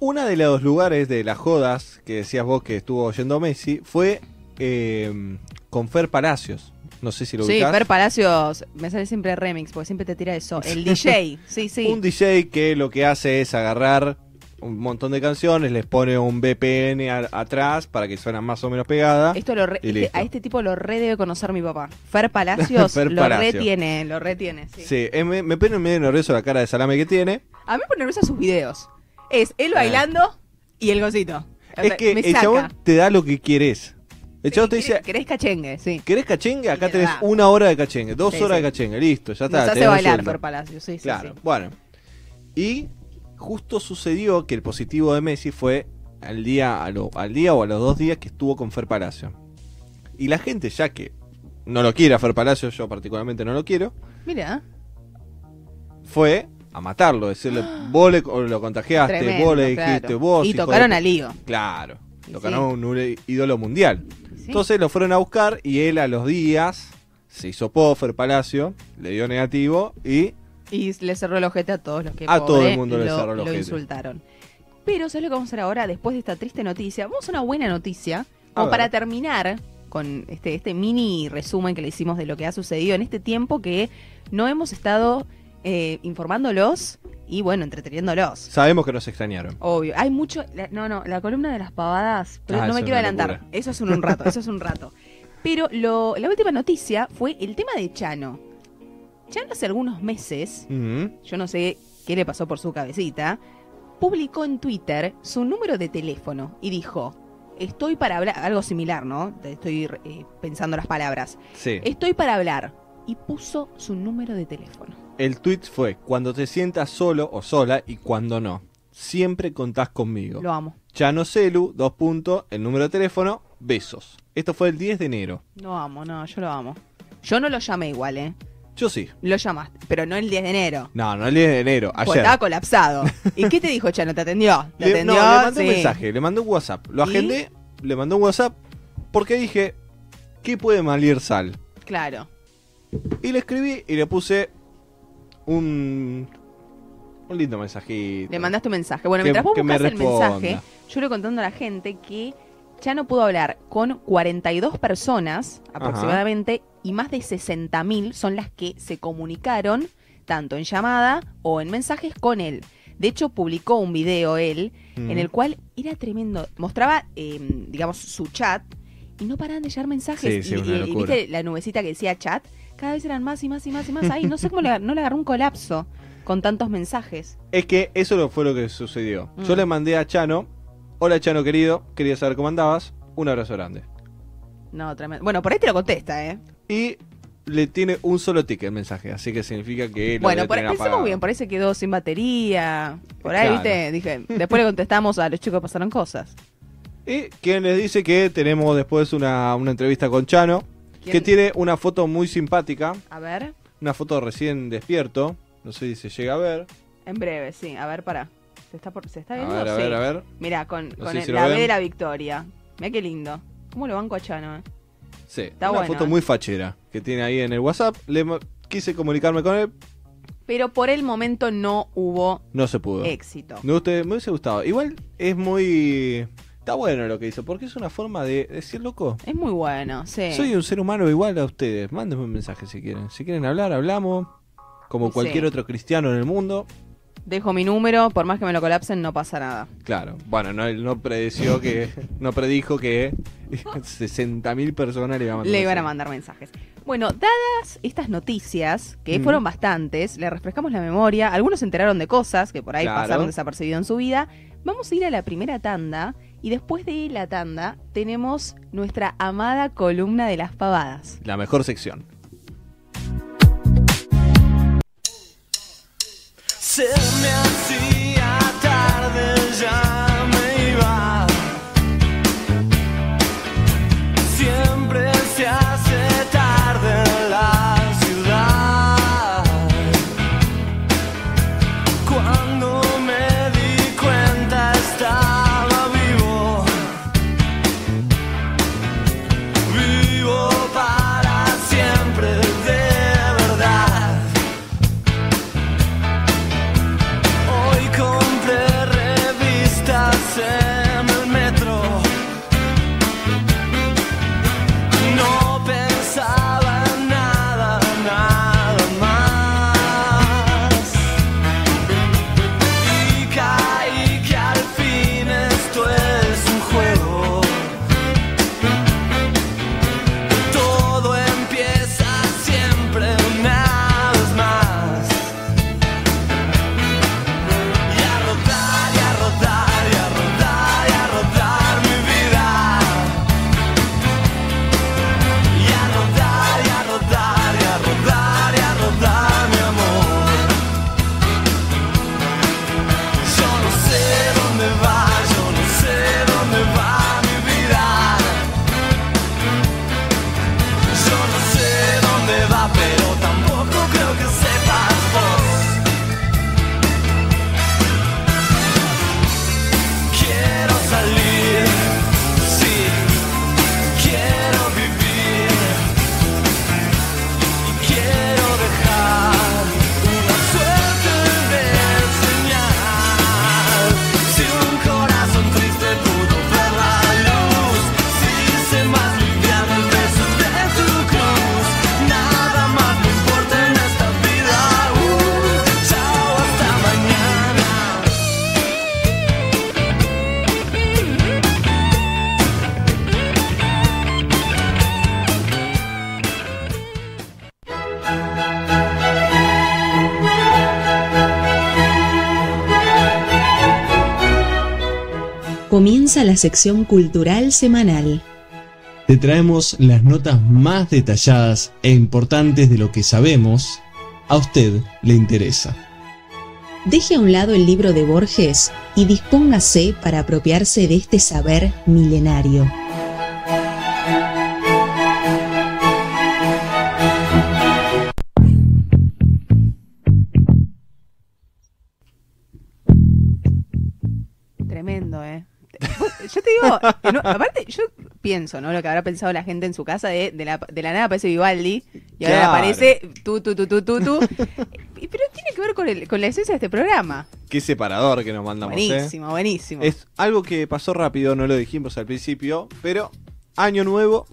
[0.00, 4.20] Uno de los lugares de las jodas que decías vos que estuvo oyendo Messi fue
[4.58, 5.38] eh,
[5.70, 6.72] con Fer Palacios.
[7.02, 7.72] No sé si lo Sí, ubicás.
[7.72, 10.60] Fer Palacios, me sale siempre remix, porque siempre te tira eso.
[10.62, 11.86] El DJ, sí, sí.
[11.86, 14.16] Un DJ que lo que hace es agarrar
[14.62, 18.70] un montón de canciones, les pone un VPN a- atrás para que suenan más o
[18.70, 19.36] menos pegadas.
[19.36, 20.18] Esto lo re- Y este- listo.
[20.18, 21.88] a este tipo lo re debe conocer mi papá.
[22.10, 23.52] Fer Palacios Fer lo Palacio.
[23.52, 24.68] retiene, lo retiene.
[24.74, 24.82] Sí.
[24.82, 27.42] Sí, eh, me, me pone medio nervioso la cara de salame que tiene.
[27.66, 28.88] A mí me pone nerviosa sus videos.
[29.30, 30.38] Es él bailando
[30.78, 31.44] y el gocito.
[31.76, 32.40] Es que me el saca.
[32.42, 33.94] chabón te da lo que quieres.
[34.42, 35.78] El Sí, chabón te ¿querés- dice, ¿Querés cachengue?
[35.78, 36.02] Sí.
[36.04, 36.68] ¿querés cachengue?
[36.70, 37.18] Acá Y te tenés da.
[37.22, 38.62] una hora de cachengue, dos Sí, horas sí.
[38.62, 39.58] de cachengue, listo, ya está.
[39.58, 40.24] Nos hace tenés bailar.
[40.24, 41.40] Fer Palacios, sí, sí, Claro, sí.
[41.42, 41.70] bueno.
[42.54, 42.88] Y
[43.42, 45.86] justo sucedió que el positivo de Messi fue
[46.20, 48.86] al día, a lo- al día o a los dos días que estuvo con Fer
[48.86, 49.32] Palacio.
[50.16, 51.12] Y la gente, ya que
[51.66, 53.92] no lo quiere a Fer Palacio, yo particularmente no lo quiero,
[54.24, 54.62] Mira,
[56.04, 60.18] fue a matarlo, decirle, vos le- lo contagiaste, tremendo, vos le dijiste, claro.
[60.18, 60.46] vos...
[60.46, 60.94] Y de tocaron pu-".
[60.94, 61.28] al lío.
[61.44, 64.04] Claro, Y tocaron un ídolo mundial.
[64.36, 64.44] Sí.
[64.46, 66.88] Entonces lo fueron a buscar y él a los días
[67.28, 70.34] se hizo Fer Palacio, le dio negativo y
[70.72, 73.04] Y le cerró el ojete a todos los que A pobre, todo el mundo le
[73.04, 73.58] lo, cerró el lo ojete.
[73.58, 74.22] insultaron.
[74.84, 75.86] Pero, ¿sabes lo que vamos a hacer ahora?
[75.86, 78.26] Después de esta triste noticia, vamos a una buena noticia.
[78.54, 82.52] Como para terminar con este, este mini resumen que le hicimos de lo que ha
[82.52, 83.88] sucedido en este tiempo que
[84.30, 85.26] no hemos estado
[85.64, 88.38] eh, informándolos y, bueno, entreteniéndolos.
[88.38, 89.56] sabemos que nos extrañaron.
[89.60, 89.94] Obvio.
[89.96, 90.44] Hay mucho.
[90.54, 92.40] la- no, no, la columna de las pavadas.
[92.46, 93.30] Pero Ah, no me quiero adelantar.
[93.30, 93.48] locura.
[93.52, 94.24] Eso es un, un rato.
[94.24, 94.92] Eso es un rato.
[95.42, 98.38] Pero lo, la última noticia fue el tema de Chano.
[99.32, 103.38] Chano hace algunos meses, yo no sé qué le pasó por su cabecita,
[103.98, 107.14] publicó en Twitter su número de teléfono y dijo:
[107.58, 108.38] Estoy para hablar.
[108.38, 109.34] Algo similar, ¿no?
[109.42, 111.38] Estoy eh, pensando las palabras.
[111.54, 111.80] Sí.
[111.82, 112.74] Estoy para hablar.
[113.06, 114.94] y puso su número de teléfono.
[115.18, 118.62] El tweet fue, cuando te sientas solo o sola y cuando no.
[118.90, 120.42] Siempre contás conmigo.
[120.42, 120.76] Lo amo.
[120.92, 124.18] Chano Celu, dos puntos, el número de teléfono, besos.
[124.34, 125.42] Esto fue el 10 de enero.
[125.56, 126.74] Lo amo, no, yo lo amo.
[127.22, 128.34] Yo no lo llamé igual, ¿eh?
[128.82, 129.08] Yo sí.
[129.22, 130.90] Lo llamaste, pero no el 10 de enero.
[130.92, 132.16] No, no el 10 de enero, Porque ayer.
[132.24, 133.04] estaba colapsado.
[133.36, 134.12] ¿Y qué te dijo Chano?
[134.12, 134.66] ¿Te atendió?
[134.76, 135.14] ¿Te Le, atendió?
[135.14, 136.86] no, le mandé un mensaje, le mandé un WhatsApp.
[136.90, 137.08] Lo ¿Y?
[137.08, 138.54] agendé, le mandé un WhatsApp
[139.12, 139.76] porque dije,
[140.42, 141.56] ¿qué puede malir sal?
[141.84, 142.26] Claro.
[143.22, 144.50] Y le escribí y le puse
[145.46, 146.28] un,
[147.28, 148.32] un lindo mensajito.
[148.32, 149.06] Le mandaste un mensaje.
[149.06, 152.34] Bueno, mientras vos que buscas el mensaje, yo le contando a la gente que
[152.82, 158.98] Chano pudo hablar con 42 personas aproximadamente y más de 60.000 son las que se
[158.98, 159.86] comunicaron
[160.24, 162.62] tanto en llamada o en mensajes con él.
[162.98, 165.10] De hecho, publicó un video él Mm.
[165.12, 166.48] en el cual era tremendo.
[166.58, 168.62] Mostraba, eh, digamos, su chat
[169.20, 170.44] y no paraban de llegar mensajes.
[170.44, 172.44] Sí, sí, y, una y- viste la nubecita que decía chat,
[172.76, 174.10] cada vez eran más y más y más y más.
[174.10, 175.86] Ay, no sé cómo le, no le agarró un colapso
[176.24, 177.38] con tantos mensajes.
[177.52, 179.30] Es que eso fue lo que sucedió.
[179.36, 179.42] Mm.
[179.44, 180.46] Yo le mandé a Chano,
[181.04, 183.82] hola Chano querido, quería saber cómo andabas, un abrazo grande.
[184.70, 185.24] No, tremendo.
[185.24, 186.38] Bueno, por ahí te lo contesta, ¿eh?
[186.68, 186.96] Y
[187.44, 190.14] le tiene un solo ticket el mensaje, así que significa que...
[190.14, 191.02] lo Bueno, por, pensemos apagado.
[191.02, 193.00] bien, por ahí se quedó sin batería.
[193.20, 193.62] Por ahí, Claro.
[193.64, 196.36] viste, dije, después le contestamos a los chicos que pasaron cosas.
[197.04, 200.62] Y quien les dice que tenemos después una, una entrevista con Chano,
[201.02, 201.12] ¿Quién?
[201.14, 205.34] que tiene una foto muy simpática, A ver, una foto recién despierto,
[205.64, 206.66] no sé si se llega a ver.
[207.06, 207.74] en breve, sí.
[207.74, 208.28] A ver, para.
[208.72, 209.54] ¿Se está, por, ¿se está A viendo?
[209.54, 209.82] ver, a Sí.
[209.82, 210.22] ver, a ver.
[210.40, 211.60] Mira, con, No con sé el- si lo la B ven.
[211.60, 212.46] de la victoria.
[212.80, 213.38] Mira qué lindo.
[213.72, 214.62] ¿Cómo lo banco a Chano, eh?
[215.28, 216.08] Sí, Está una bueno, foto ¿eh?
[216.08, 217.94] muy fachera que tiene ahí en el WhatsApp.
[218.06, 218.24] Le
[218.68, 219.70] quise comunicarme con él,
[220.46, 223.04] Pero por el momento no hubo no se pudo.
[223.04, 223.56] éxito.
[223.62, 224.64] Me, guste- me hubiese gustado.
[224.64, 226.26] Igual es muy...
[226.58, 230.06] Está bueno lo que hizo, porque es una forma de decir, loco, Es muy bueno,
[230.06, 230.32] sí.
[230.32, 231.92] soy un ser humano igual a ustedes.
[231.92, 233.10] Mándenme un mensaje si quieren.
[233.10, 234.28] Si quieren hablar, hablamos.
[234.88, 235.12] Como Sí.
[235.14, 236.66] cualquier otro cristiano en el mundo.
[237.24, 239.68] Dejo mi número, por más que me lo colapsen, no pasa nada.
[239.84, 240.18] Claro.
[240.26, 241.88] Bueno, no, él no predeció que...
[242.18, 243.14] No predijo que
[243.50, 245.84] 60.000 personas le iban a mandar Le iban a mensaje.
[245.84, 246.50] mandar mensajes.
[246.84, 249.22] Bueno, dadas estas noticias, que Mm.
[249.22, 253.02] fueron bastantes, le refrescamos la memoria, algunos se enteraron de cosas que por ahí Claro.
[253.02, 254.28] pasaron desapercibido en su vida.
[254.64, 259.68] Vamos a ir a la primera tanda y después de la tanda tenemos nuestra amada
[259.68, 261.20] columna de las pavadas.
[261.24, 262.04] La mejor sección.
[266.74, 268.01] Se
[405.72, 408.22] Comienza la sección cultural semanal.
[409.06, 413.80] te traemos las notas más detalladas e importantes de lo que sabemos
[414.28, 415.74] a usted le interesa.
[416.84, 421.72] Deje a un lado el libro de Borges y dispóngase para apropiarse de este saber
[421.86, 422.70] milenario.
[436.62, 437.82] Digo, en- aparte, yo
[438.20, 438.72] pienso, ¿no?
[438.72, 441.04] Lo que habrá pensado la gente en su casa de, de la, de la nada
[441.06, 441.82] aparece Vivaldi
[442.18, 442.52] y ahora Claro.
[442.52, 444.00] aparece tú, tú, tú, tú, tú,
[445.10, 447.26] Pero tiene que ver con, el, con la esencia de este programa.
[447.50, 448.86] Qué separador que nos mandamos, ¿eh?
[448.88, 449.82] buenísimo, buenísimo.
[449.82, 453.10] Es algo que pasó rápido, no lo dijimos al principio, pero
[453.56, 454.26] año nuevo,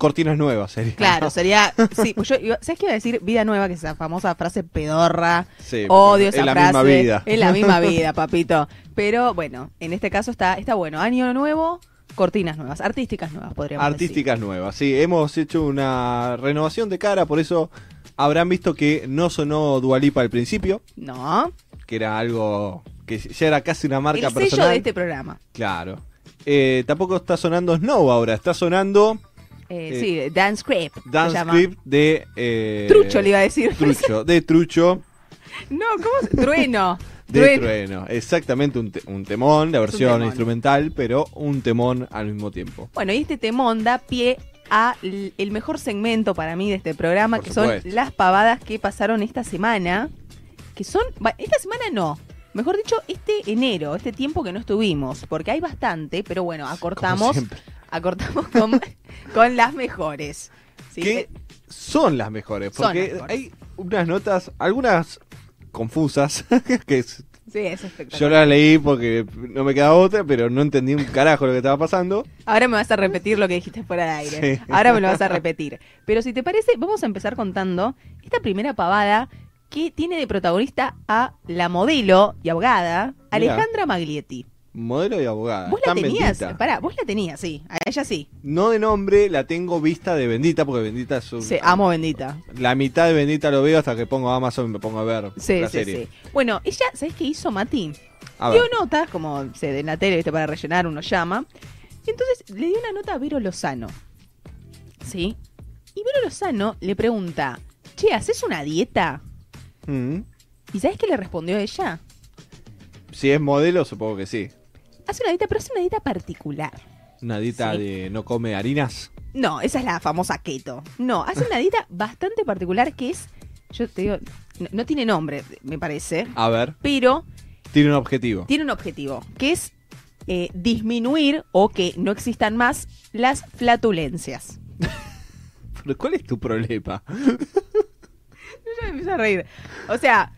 [0.00, 0.96] cortinas nuevas sería.
[0.96, 1.72] Claro, sería.
[2.02, 2.36] Sí, pues yo.
[2.60, 3.20] ¿Sabes qué iba a decir?
[3.22, 5.46] Vida nueva, que es esa famosa frase pedorra.
[5.58, 6.66] Sí, Odio es esa la frase.
[6.68, 7.22] misma vida.
[7.26, 8.68] Es la misma vida, papito.
[8.96, 11.00] Pero bueno, en este caso está, está bueno.
[11.00, 11.80] Año nuevo,
[12.14, 15.00] cortinas nuevas, artísticas nuevas, podríamos Artísticas nuevas, sí.
[15.00, 17.70] Hemos hecho una renovación de cara, por eso
[18.16, 21.06] habrán visto que no sonó Dualipa al principio, decir.
[21.06, 21.52] No.
[21.86, 24.70] que era algo que ya era casi una marca el sello personal.
[24.70, 25.38] de este programa.
[25.52, 25.98] Claro.
[26.46, 29.18] Eh, tampoco está sonando Snow ahora, está sonando
[29.70, 30.96] Eh, sí, Dance Script.
[31.06, 31.38] Dance.
[31.44, 32.26] Script de...
[32.36, 33.74] eh, Trucho le iba a decir.
[33.76, 35.00] Trucho, de Trucho.
[35.70, 36.98] No, ¿cómo se- Trueno.
[37.28, 37.60] De Trueno.
[37.62, 40.26] trueno, exactamente un, te- un temón, la versión temón.
[40.26, 42.88] instrumental, pero un temón al mismo tiempo.
[42.94, 44.38] Bueno, y este temón da pie
[44.70, 48.78] a el mejor segmento para mí de este programa, Por que son las pavadas que
[48.78, 50.08] pasaron esta semana.
[50.74, 51.02] Que son.
[51.38, 52.18] Esta semana no.
[52.54, 57.36] Mejor dicho, este enero, este tiempo que no estuvimos, porque hay bastante, pero bueno, acortamos,
[57.90, 58.80] acortamos con,
[59.34, 60.50] con las mejores.
[60.92, 61.02] ¿sí?
[61.02, 61.28] Que Eh,
[61.68, 63.30] son las mejores, porque las mejores.
[63.36, 65.20] hay unas notas, algunas
[65.72, 66.44] confusas,
[66.86, 68.20] que es- Sí, es espectacular.
[68.20, 71.58] yo las leí porque no me queda otra, pero no entendí un carajo lo que
[71.58, 72.24] estaba pasando.
[72.46, 74.56] Ahora me vas a repetir lo que dijiste fuera de aire.
[74.56, 74.62] Sí.
[74.68, 75.80] Ahora me lo vas a repetir.
[76.06, 79.28] Pero si te parece, vamos a empezar contando esta primera pavada
[79.68, 84.46] que tiene de protagonista a la modelo y abogada Alejandra Maglietti.
[84.72, 85.68] Modelo y abogada.
[85.68, 86.56] Vos la tenías, bendita.
[86.56, 87.64] pará, vos la tenías, sí.
[87.68, 88.28] A ella sí.
[88.44, 92.38] No de nombre, la tengo vista de bendita, porque bendita es un- Sí, amo bendita.
[92.56, 95.32] La mitad de bendita lo veo hasta que pongo Amazon y me pongo a ver
[95.38, 96.06] Sí, la sí, serie.
[96.06, 96.28] sí.
[96.32, 97.92] Bueno, ella, ¿sabés qué hizo Mati?
[98.52, 100.30] Dio notas, como se de la tele, ¿viste?
[100.30, 101.44] para rellenar, uno llama.
[102.06, 103.88] Entonces le dio una nota a Vero Lozano.
[105.04, 105.36] ¿Sí?
[105.94, 107.58] Y Vero Lozano le pregunta,
[107.96, 109.20] che, ¿haces una dieta?
[109.86, 110.18] Mm.
[110.72, 111.98] ¿Y sabes qué le respondió ella?
[113.12, 114.48] Si es modelo, supongo que sí.
[115.10, 116.72] Hace una dieta, pero hace una dieta particular.
[117.20, 117.78] Una dieta Sí.
[117.78, 119.10] de no come harinas.
[119.34, 120.82] No, esa es la famosa keto.
[120.98, 123.28] No, hace una dieta bastante particular que es,
[123.72, 124.16] yo te digo,
[124.58, 127.24] no, no tiene nombre, me parece, A ver, pero
[127.72, 128.44] tiene un objetivo.
[128.46, 129.72] tiene un objetivo, que es
[130.26, 134.60] eh, disminuir o que no existan más las flatulencias.
[135.82, 137.02] Pero, ¿Cuál es tu problema?
[137.08, 139.46] Yo ya me empiezo a reír.
[139.88, 140.32] O sea,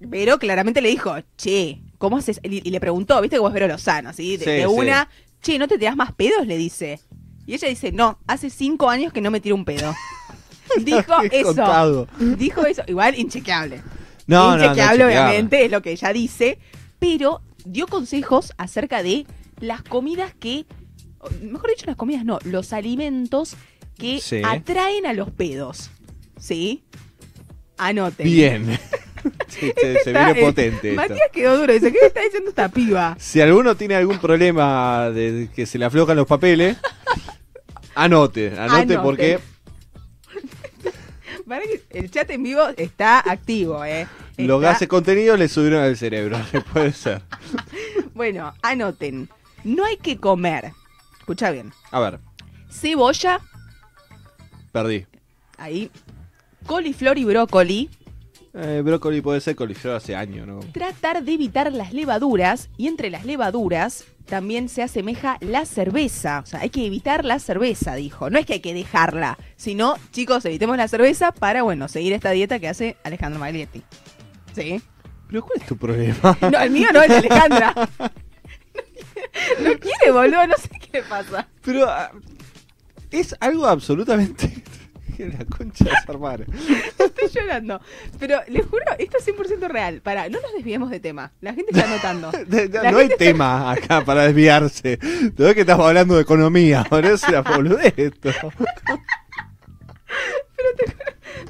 [0.00, 2.40] Vero claramente le dijo, che, ¿cómo haces?
[2.42, 4.12] Y, y le preguntó, ¿viste cómo es Vero Lozano?
[4.12, 4.36] ¿sí?
[4.36, 4.66] De, Sí, de sí.
[4.66, 5.08] una,
[5.42, 6.46] che, ¿no te tiras más pedos?
[6.46, 7.00] Le dice.
[7.46, 9.92] Y ella dice, no, hace cinco años que no me tiro un pedo.
[10.84, 11.46] Dijo eso.
[11.48, 12.08] contado.
[12.38, 12.82] Dijo eso.
[12.86, 13.82] Igual inchequeable.
[14.26, 15.04] No, no, no, inchequeable, chequeable.
[15.04, 16.58] obviamente, es lo que ella dice.
[16.98, 19.26] Pero dio consejos acerca de
[19.60, 20.64] las comidas que.
[21.42, 23.56] Mejor dicho, las comidas no, los alimentos
[23.98, 24.40] que Sí.
[24.44, 25.90] atraen a los pedos.
[26.38, 26.82] ¿Sí?
[27.76, 28.24] Anoten.
[28.26, 28.78] Bien.
[29.48, 29.72] Se,
[30.12, 31.00] viene eh, potente esto.
[31.00, 31.72] Matías quedó duro.
[31.72, 33.16] Dice, ¿qué me está diciendo esta piba?
[33.18, 36.76] Si alguno tiene algún problema de que se le aflojan los papeles,
[37.94, 38.98] anote, anote Anote.
[38.98, 39.38] porque
[41.48, 44.06] Para que el chat en vivo está activo, ¿eh?
[44.38, 46.38] los gases contenidos le subieron al cerebro.
[46.72, 47.22] Puede ser.
[48.14, 49.28] Bueno, anoten.
[49.62, 50.72] No hay que comer.
[51.18, 51.72] Escucha bien.
[51.90, 52.18] A ver,
[52.70, 53.40] Cebolla,
[54.72, 55.06] perdí.
[55.58, 55.90] ahí.
[56.66, 57.90] Coliflor y brócoli.
[58.56, 60.60] Eh, brócoli puede ser coliflor hace años, ¿no?
[60.72, 62.70] Tratar de evitar las levaduras.
[62.76, 66.40] Y entre las levaduras también se asemeja la cerveza.
[66.40, 68.30] O sea, hay que evitar la cerveza, dijo.
[68.30, 69.38] No es que hay que dejarla.
[69.56, 73.82] Sino, chicos, evitemos la cerveza para, bueno, seguir esta dieta que hace Alejandro Maglietti.
[74.54, 74.80] ¿Sí?
[75.28, 76.38] Pero ¿cuál es tu problema?
[76.52, 77.74] No, el mío no, el de Alejandra.
[79.60, 81.48] No quiere, boludo, no sé qué le pasa.
[81.62, 82.12] Pero ah,
[83.10, 84.62] es algo absolutamente...
[85.38, 86.44] La concha de hermana.
[86.98, 87.80] Estoy llorando.
[88.18, 90.00] Pero les juro, esto es 100% real.
[90.00, 91.32] Para, no nos desviemos de tema.
[91.40, 91.86] La gente está
[92.82, 94.96] La no hay está- tema acá para desviarse.
[94.96, 96.84] Te veo que estamos hablando de economía.
[96.90, 98.30] Ahora es boludez esto.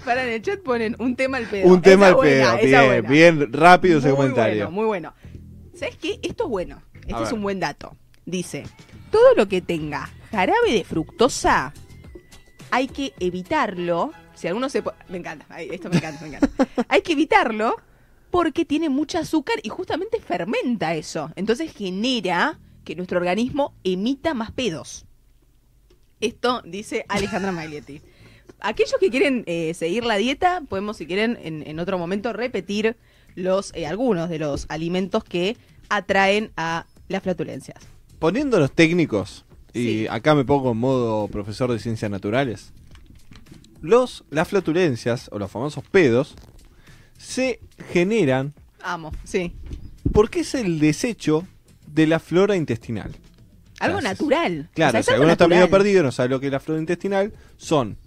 [0.04, 1.66] Para en el chat ponen un tema al pedo.
[1.68, 2.56] Un tema Esa al pedo.
[2.56, 4.64] buena, Bien, bien rápido ese comentario.
[4.64, 5.14] Bueno, muy bueno.
[5.74, 6.18] ¿Sabes qué?
[6.22, 6.82] Esto es bueno.
[7.00, 7.34] Este A es ver.
[7.34, 7.96] un buen dato.
[8.26, 8.64] dice,
[9.10, 11.72] todo lo que tenga jarabe de fructosa
[12.74, 14.10] hay que evitarlo.
[14.34, 14.82] Si alguno se...
[15.08, 16.66] Me encanta, esto me encanta, me encanta.
[16.88, 17.76] Hay que evitarlo
[18.32, 21.30] porque tiene mucho azúcar y justamente fermenta eso.
[21.36, 25.06] Entonces genera que nuestro organismo emita más pedos.
[26.20, 28.00] Esto dice Alejandra Maglietti.
[28.58, 32.96] Aquellos que quieren eh, seguir la dieta, podemos, si quieren, en, otro momento repetir
[33.36, 35.56] los eh, algunos de los alimentos que
[35.90, 37.78] atraen a las flatulencias.
[38.18, 42.72] Poniéndonos técnicos, y acá me pongo en modo profesor de ciencias naturales,
[43.80, 46.34] los, las flatulencias, o los famosos pedos,
[47.18, 47.60] se
[47.92, 49.52] generan Amo, sí.
[50.12, 51.46] porque es el desecho
[51.86, 53.12] de la flora intestinal.
[53.80, 54.20] Algo Gracias.
[54.20, 54.68] natural.
[54.70, 56.60] O Claro, sea, es si alguno está medio perdido no sabe lo que es la
[56.60, 57.98] flora intestinal, son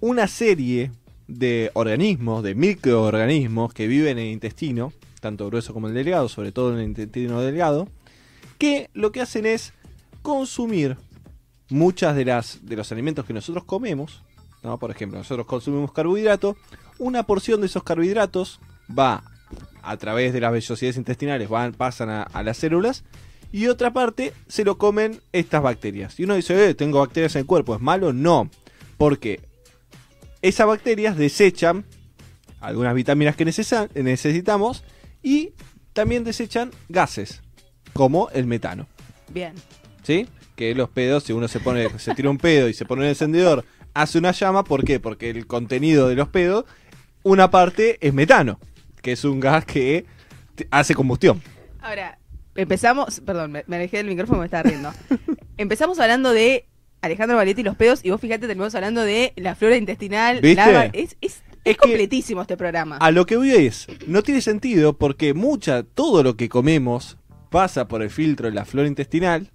[0.00, 0.92] una serie
[1.28, 6.52] de organismos, de microorganismos que viven en el intestino, tanto grueso como el delgado, sobre
[6.52, 7.88] todo en el intestino delgado,
[8.58, 9.72] que lo que hacen es
[10.22, 10.96] consumir
[11.68, 14.22] muchas de las de los alimentos que nosotros comemos,
[14.62, 14.78] ¿no?
[14.78, 16.56] Por ejemplo, nosotros consumimos carbohidratos,
[16.98, 18.60] una porción de esos carbohidratos
[18.96, 19.24] va
[19.82, 23.04] a través de las vellosidades intestinales, van, pasan a, a las células
[23.50, 26.18] y otra parte se lo comen estas bacterias.
[26.18, 28.12] Y uno dice, eh, tengo bacterias en el cuerpo, ¿es malo?
[28.12, 28.48] No,
[28.96, 29.40] porque
[30.40, 31.84] esas bacterias desechan
[32.60, 34.84] algunas vitaminas que necesitamos
[35.22, 35.52] y
[35.92, 37.42] también desechan gases,
[37.92, 38.86] como el metano.
[39.28, 39.54] Bien.
[40.02, 40.26] ¿Sí?
[40.56, 43.08] Que los pedos, si uno se pone, se tira un pedo y se pone un
[43.08, 45.00] encendedor, hace una llama, ¿por qué?
[45.00, 46.64] Porque el contenido de los pedos,
[47.22, 48.58] una parte es metano,
[49.00, 50.04] que es un gas que
[50.70, 51.40] hace combustión.
[51.80, 52.18] Ahora,
[52.54, 54.92] empezamos, perdón, me, me alejé del micrófono, me estaba riendo.
[55.56, 56.66] empezamos hablando de
[57.00, 60.40] Alejandro Valetti y los pedos, y vos fíjate, terminamos hablando de la flora intestinal.
[60.40, 60.72] ¿Viste?
[60.72, 62.96] la- es, es, es Es que- completísimo este programa.
[62.98, 67.16] A lo que voy es, no tiene sentido porque mucha, todo lo que comemos
[67.50, 69.50] pasa por el filtro de la flora intestinal.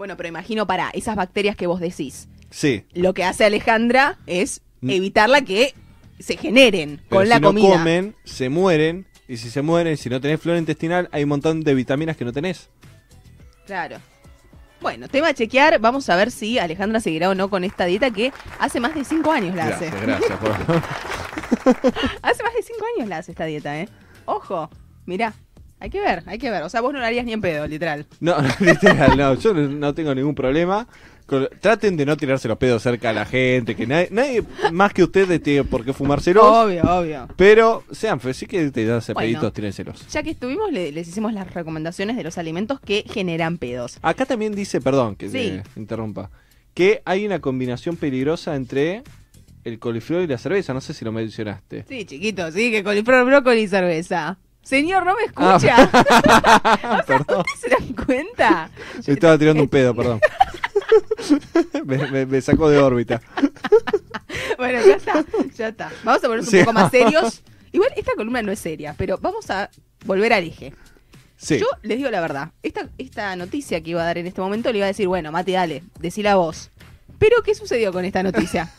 [0.00, 2.26] Bueno, pero imagino para esas bacterias que vos decís.
[2.48, 4.88] Sí, Lo que hace Alejandra es Mm.
[4.88, 5.74] evitarla que
[6.18, 7.68] se generen pero con la si no comida.
[7.76, 9.06] comen, se mueren.
[9.28, 12.24] Y si se mueren, si no tenés flora intestinal, hay un montón de vitaminas que
[12.24, 12.70] no tenés.
[13.66, 13.98] Claro.
[14.80, 15.78] Bueno, tema a chequear.
[15.80, 19.04] Vamos a ver si Alejandra seguirá o no con esta dieta que hace más de
[19.04, 19.90] cinco años la hace.
[19.90, 20.38] Gracias, gracias.
[20.38, 20.50] por-
[22.22, 23.86] Hace más de cinco años la hace esta dieta, ¿eh?
[24.24, 24.70] Ojo,
[25.04, 25.34] mirá.
[25.80, 26.62] Hay que ver, hay que ver.
[26.62, 28.06] O sea, vos no lo harías ni en pedo, literal.
[28.20, 30.86] No, literal, no, yo no, no tengo ningún problema.
[31.26, 34.92] Con- traten de no tirarse los pedos cerca a la gente, que nadie, nadie más
[34.92, 36.44] que ustedes tiene por qué fumárselos.
[36.44, 37.28] Obvio, obvio.
[37.36, 39.20] Pero sean fe, sí que te das Bueno.
[39.20, 40.06] peditos, tírenselos.
[40.08, 43.98] Ya que estuvimos, le- les hicimos las recomendaciones de los alimentos que generan pedos.
[44.02, 45.60] Acá también dice, perdón que Sí.
[45.72, 46.30] te interrumpa,
[46.74, 49.02] que hay una combinación peligrosa entre
[49.62, 50.74] el coliflor y la cerveza.
[50.74, 51.84] No sé si lo mencionaste.
[51.88, 54.36] Sí, chiquito, sí, que coliflor, brócoli y cerveza.
[54.70, 57.02] Señor, ¿no me Ah, escucha?
[57.06, 57.40] perdón.
[57.40, 58.70] ¿Ustedes se dan cuenta?
[59.06, 60.20] Me estaba tirando un pedo, perdón.
[61.84, 63.20] me, me- me sacó de órbita.
[64.56, 65.24] Bueno, ya está,
[65.56, 65.90] ya está.
[66.04, 67.42] Vamos a ponernos un poco más serios.
[67.72, 69.70] Igual esta columna no es seria, pero vamos a
[70.04, 70.72] volver al eje.
[71.36, 71.58] Sí.
[71.58, 72.50] Yo les digo la verdad.
[72.62, 75.32] Esta, esta noticia que iba a dar en este momento le iba a decir, bueno,
[75.32, 76.70] Mati, dale, decila vos.
[77.18, 78.70] Pero, ¿qué sucedió con esta noticia?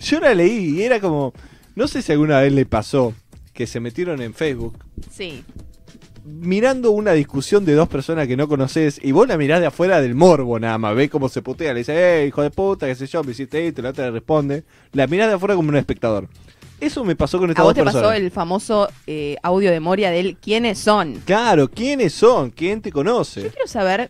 [0.00, 1.32] Yo la leí y era como.
[1.74, 3.14] No sé si alguna vez le pasó
[3.58, 4.78] que se metieron en Facebook
[5.10, 5.42] Sí.
[6.24, 10.00] mirando una discusión de dos personas que no conoces y vos la mirás de afuera
[10.00, 12.94] del morbo nada más, ves cómo se putea, le dice, eh, hijo de puta, qué
[12.94, 14.62] sé yo, me hiciste esto, la otra le responde.
[14.92, 16.28] La mirás de afuera como un espectador.
[16.80, 18.20] Eso me pasó con estas A vos te pasó personas.
[18.20, 21.14] el famoso eh, audio de Moria del quiénes son.
[21.24, 22.50] Claro, ¿quiénes son?
[22.50, 23.40] ¿Quién te Yo conoce?
[23.48, 24.08] quiero saber,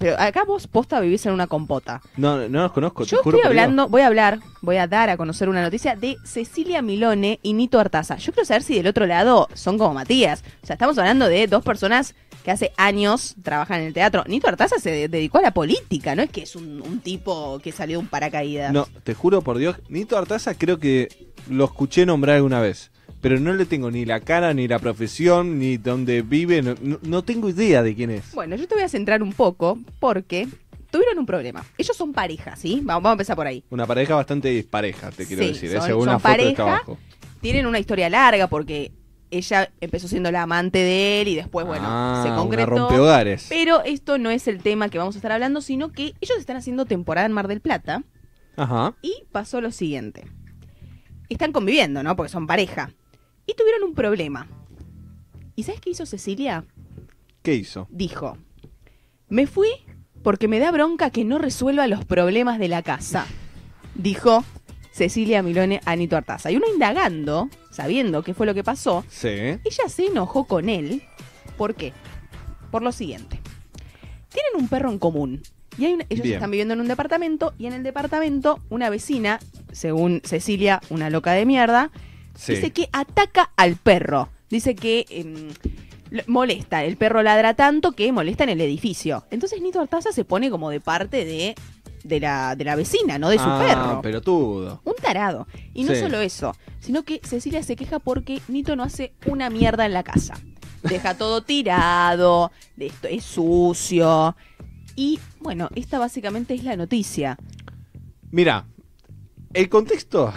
[0.00, 2.00] pero acá vos posta vivís en una compota.
[2.16, 3.62] No, no los conozco, te Yo juro estoy por Dios.
[3.62, 7.52] hablando, voy a hablar, voy a dar a conocer una noticia de Cecilia Milone y
[7.52, 8.16] Nito Artaza.
[8.16, 10.42] Yo quiero saber si del otro lado son como Matías.
[10.62, 14.24] O sea, estamos hablando de dos personas que hace años trabajan en el teatro.
[14.26, 17.58] Nito Artaza se de- dedicó a la política, no es que es un, un tipo
[17.62, 18.72] que salió de un paracaídas.
[18.72, 22.90] No, te juro por Dios, Nito Artaza creo que lo escuché nombrar alguna vez.
[23.20, 26.62] Pero no le tengo ni la cara, ni la profesión, ni dónde vive.
[26.62, 28.32] No, no- tengo idea de quién es.
[28.32, 30.48] Bueno, yo te voy a centrar un poco porque
[30.90, 31.64] tuvieron un problema.
[31.76, 32.76] Ellos son pareja, ¿sí?
[32.82, 33.62] Vamos, vamos a empezar por ahí.
[33.70, 35.70] Una pareja bastante dispareja, te quiero Sí, decir.
[35.70, 35.74] ¿eh?
[35.78, 36.82] son- Según son la foto de pareja.
[37.42, 38.90] Tienen una historia larga porque
[39.30, 42.70] ella empezó siendo la amante de él y después, bueno, Ah, se una concretó.
[42.70, 43.46] rompehogares.
[43.50, 46.56] Pero esto no es el tema que vamos a estar hablando, sino que ellos están
[46.56, 48.02] haciendo temporada en Mar del Plata
[48.56, 48.94] Ajá.
[49.02, 50.24] y pasó lo siguiente.
[51.28, 52.16] Están conviviendo, ¿no?
[52.16, 52.90] Porque son pareja.
[53.50, 54.46] Y tuvieron un problema.
[55.56, 56.64] ¿Y sabes qué hizo Cecilia?
[57.42, 57.88] ¿Qué hizo?
[57.90, 58.36] Dijo,
[59.28, 59.68] me fui
[60.22, 63.26] porque me da bronca que no resuelva los problemas de la casa.
[63.94, 64.44] Dijo
[64.92, 66.50] Cecilia Milone a Nito Artaza.
[66.50, 69.28] Y uno indagando, sabiendo qué fue lo que pasó, Sí.
[69.28, 71.02] ella se enojó con él.
[71.56, 71.92] ¿Por qué?
[72.70, 73.40] Por lo siguiente.
[74.32, 75.42] tienen un perro en común.
[75.76, 76.36] Y hay una- ellos Bien.
[76.36, 79.40] están viviendo en un departamento y en el departamento una vecina,
[79.72, 81.90] según Cecilia, una loca de mierda,
[82.40, 82.54] Sí.
[82.54, 84.30] dice que ataca al perro.
[84.48, 85.50] Dice que em,
[86.26, 89.24] molesta, el perro ladra tanto que molesta en el edificio.
[89.30, 91.54] Entonces Nito Artaza se pone como de parte de,
[92.02, 94.00] de, la, de la vecina, no de su ah, perro.
[94.02, 94.80] pelotudo.
[94.84, 95.46] Un tarado.
[95.74, 96.00] Y no Sí.
[96.00, 100.02] solo eso, sino que Cecilia se queja porque Nito no hace una mierda en la
[100.02, 100.34] casa.
[100.82, 104.34] Deja todo tirado, de esto es sucio.
[104.96, 107.38] Y bueno, esta básicamente es la noticia.
[108.30, 108.64] Mira,
[109.52, 110.32] el contexto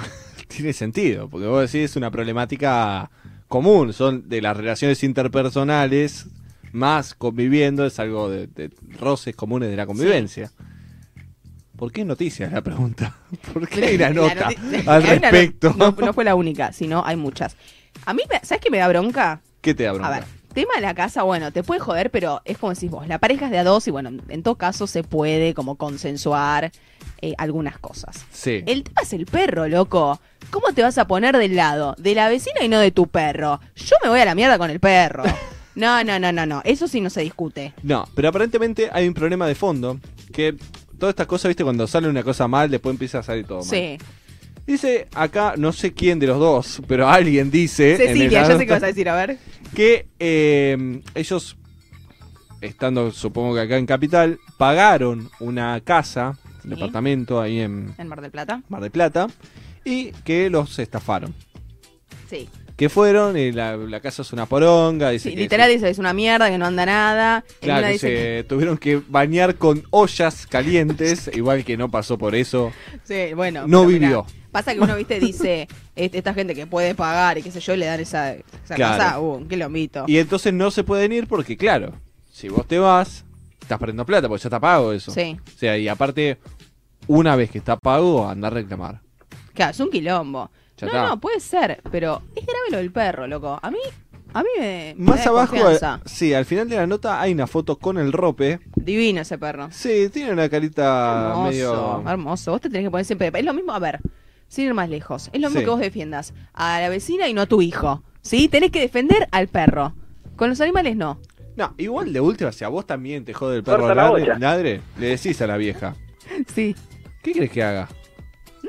[0.56, 3.10] tiene sentido, porque vos decís es una problemática
[3.48, 6.28] común, son de las relaciones interpersonales
[6.72, 10.52] más conviviendo, es algo de, de roces comunes de la convivencia.
[11.76, 12.46] ¿Por qué noticia?
[12.48, 13.16] Es la pregunta.
[13.54, 14.50] ¿Por qué hay una La nota
[14.88, 15.74] al respecto?
[15.78, 17.56] No, no fue la única, sino hay muchas.
[18.06, 19.42] A mí, me- ¿sabes qué me da bronca?
[19.62, 20.08] ¿Qué te da bronca?
[20.08, 20.24] A ver,
[20.54, 23.46] tema de la casa, bueno, te puede joder, pero es como decís vos, la pareja
[23.46, 26.72] es de a dos y bueno, en todo caso se puede como consensuar
[27.22, 28.26] eh, algunas cosas.
[28.32, 28.64] Sí.
[28.66, 30.20] El tema es el perro, loco.
[30.52, 33.60] ¿Cómo te vas a poner del lado de la vecina y no de tu perro?
[33.76, 35.24] Yo me voy a la mierda con el perro.
[35.76, 36.62] No, no, no, no, no.
[36.66, 37.74] Eso sí no se discute.
[37.82, 40.00] No, pero aparentemente hay un problema de fondo,
[40.32, 40.56] que
[41.00, 43.68] todas estas cosas, viste, cuando sale una cosa mal, después empieza a salir todo mal.
[43.68, 43.98] Sí.
[44.66, 47.92] Dice acá, no sé quién de los dos, pero alguien dice...
[47.92, 49.38] en Cecilia, el- ya sé qué vas a decir, a ver.
[49.76, 51.58] que eh, ellos,
[52.62, 58.22] estando supongo que acá en Capital, pagaron una casa, un departamento ahí en En Mar
[58.22, 58.62] del Plata.
[58.70, 59.28] Mar del Plata,
[59.84, 61.34] y que los estafaron.
[62.30, 62.48] Sí.
[62.78, 66.14] Que fueron, y la, la casa es una poronga, dice Sí, literal dice, es una
[66.14, 67.44] mierda, que no anda nada.
[67.60, 72.18] Claro, una que dice se tuvieron que bañar con ollas calientes, igual que no pasó
[72.18, 72.72] por eso.
[73.04, 73.68] Sí, bueno.
[73.68, 74.26] No mirá, vivió.
[74.54, 77.76] Pasa que uno, viste, dice, "Est- esta gente que puede pagar y qué sé yo,
[77.76, 78.98] le dan esa, esa Claro.
[79.04, 80.06] casa, uh, qué lombito.
[80.08, 81.92] Y entonces no se pueden ir porque, claro,
[82.32, 83.26] si vos te vas,
[83.60, 85.12] estás perdiendo plata, porque ya está pago eso.
[85.12, 85.38] Sí.
[85.46, 86.38] O sea, y aparte,
[87.08, 89.02] una vez que está pago, anda a reclamar.
[89.54, 90.50] Claro, es un quilombo.
[90.78, 91.08] Ya no, está.
[91.10, 93.60] no, puede ser, pero es grave lo del perro, loco.
[93.62, 93.78] A mí,
[94.34, 95.56] a mí me, me Más da abajo,
[96.06, 98.60] sí, al final de la nota hay una foto con el rope.
[98.76, 99.70] Divino ese perro.
[99.72, 102.10] Sí, tiene una carita hermoso, medio...
[102.10, 102.52] hermoso.
[102.52, 103.32] Vos te tenés que poner siempre.
[103.34, 104.00] Es lo mismo, a ver,
[104.54, 105.30] sin ir más lejos.
[105.34, 105.66] Es lo mismo Sí.
[105.66, 108.04] que vos defiendas a la vecina y no a tu hijo.
[108.22, 108.48] ¿Sí?
[108.48, 109.94] Tenés que defender al perro.
[110.36, 111.20] Con los animales no.
[111.56, 114.82] No, igual de última, si a vos también te jode el perro Corta la ladre,
[115.00, 115.96] le decís a la vieja.
[116.54, 116.76] Sí.
[117.24, 117.90] ¿Qué crees que haga?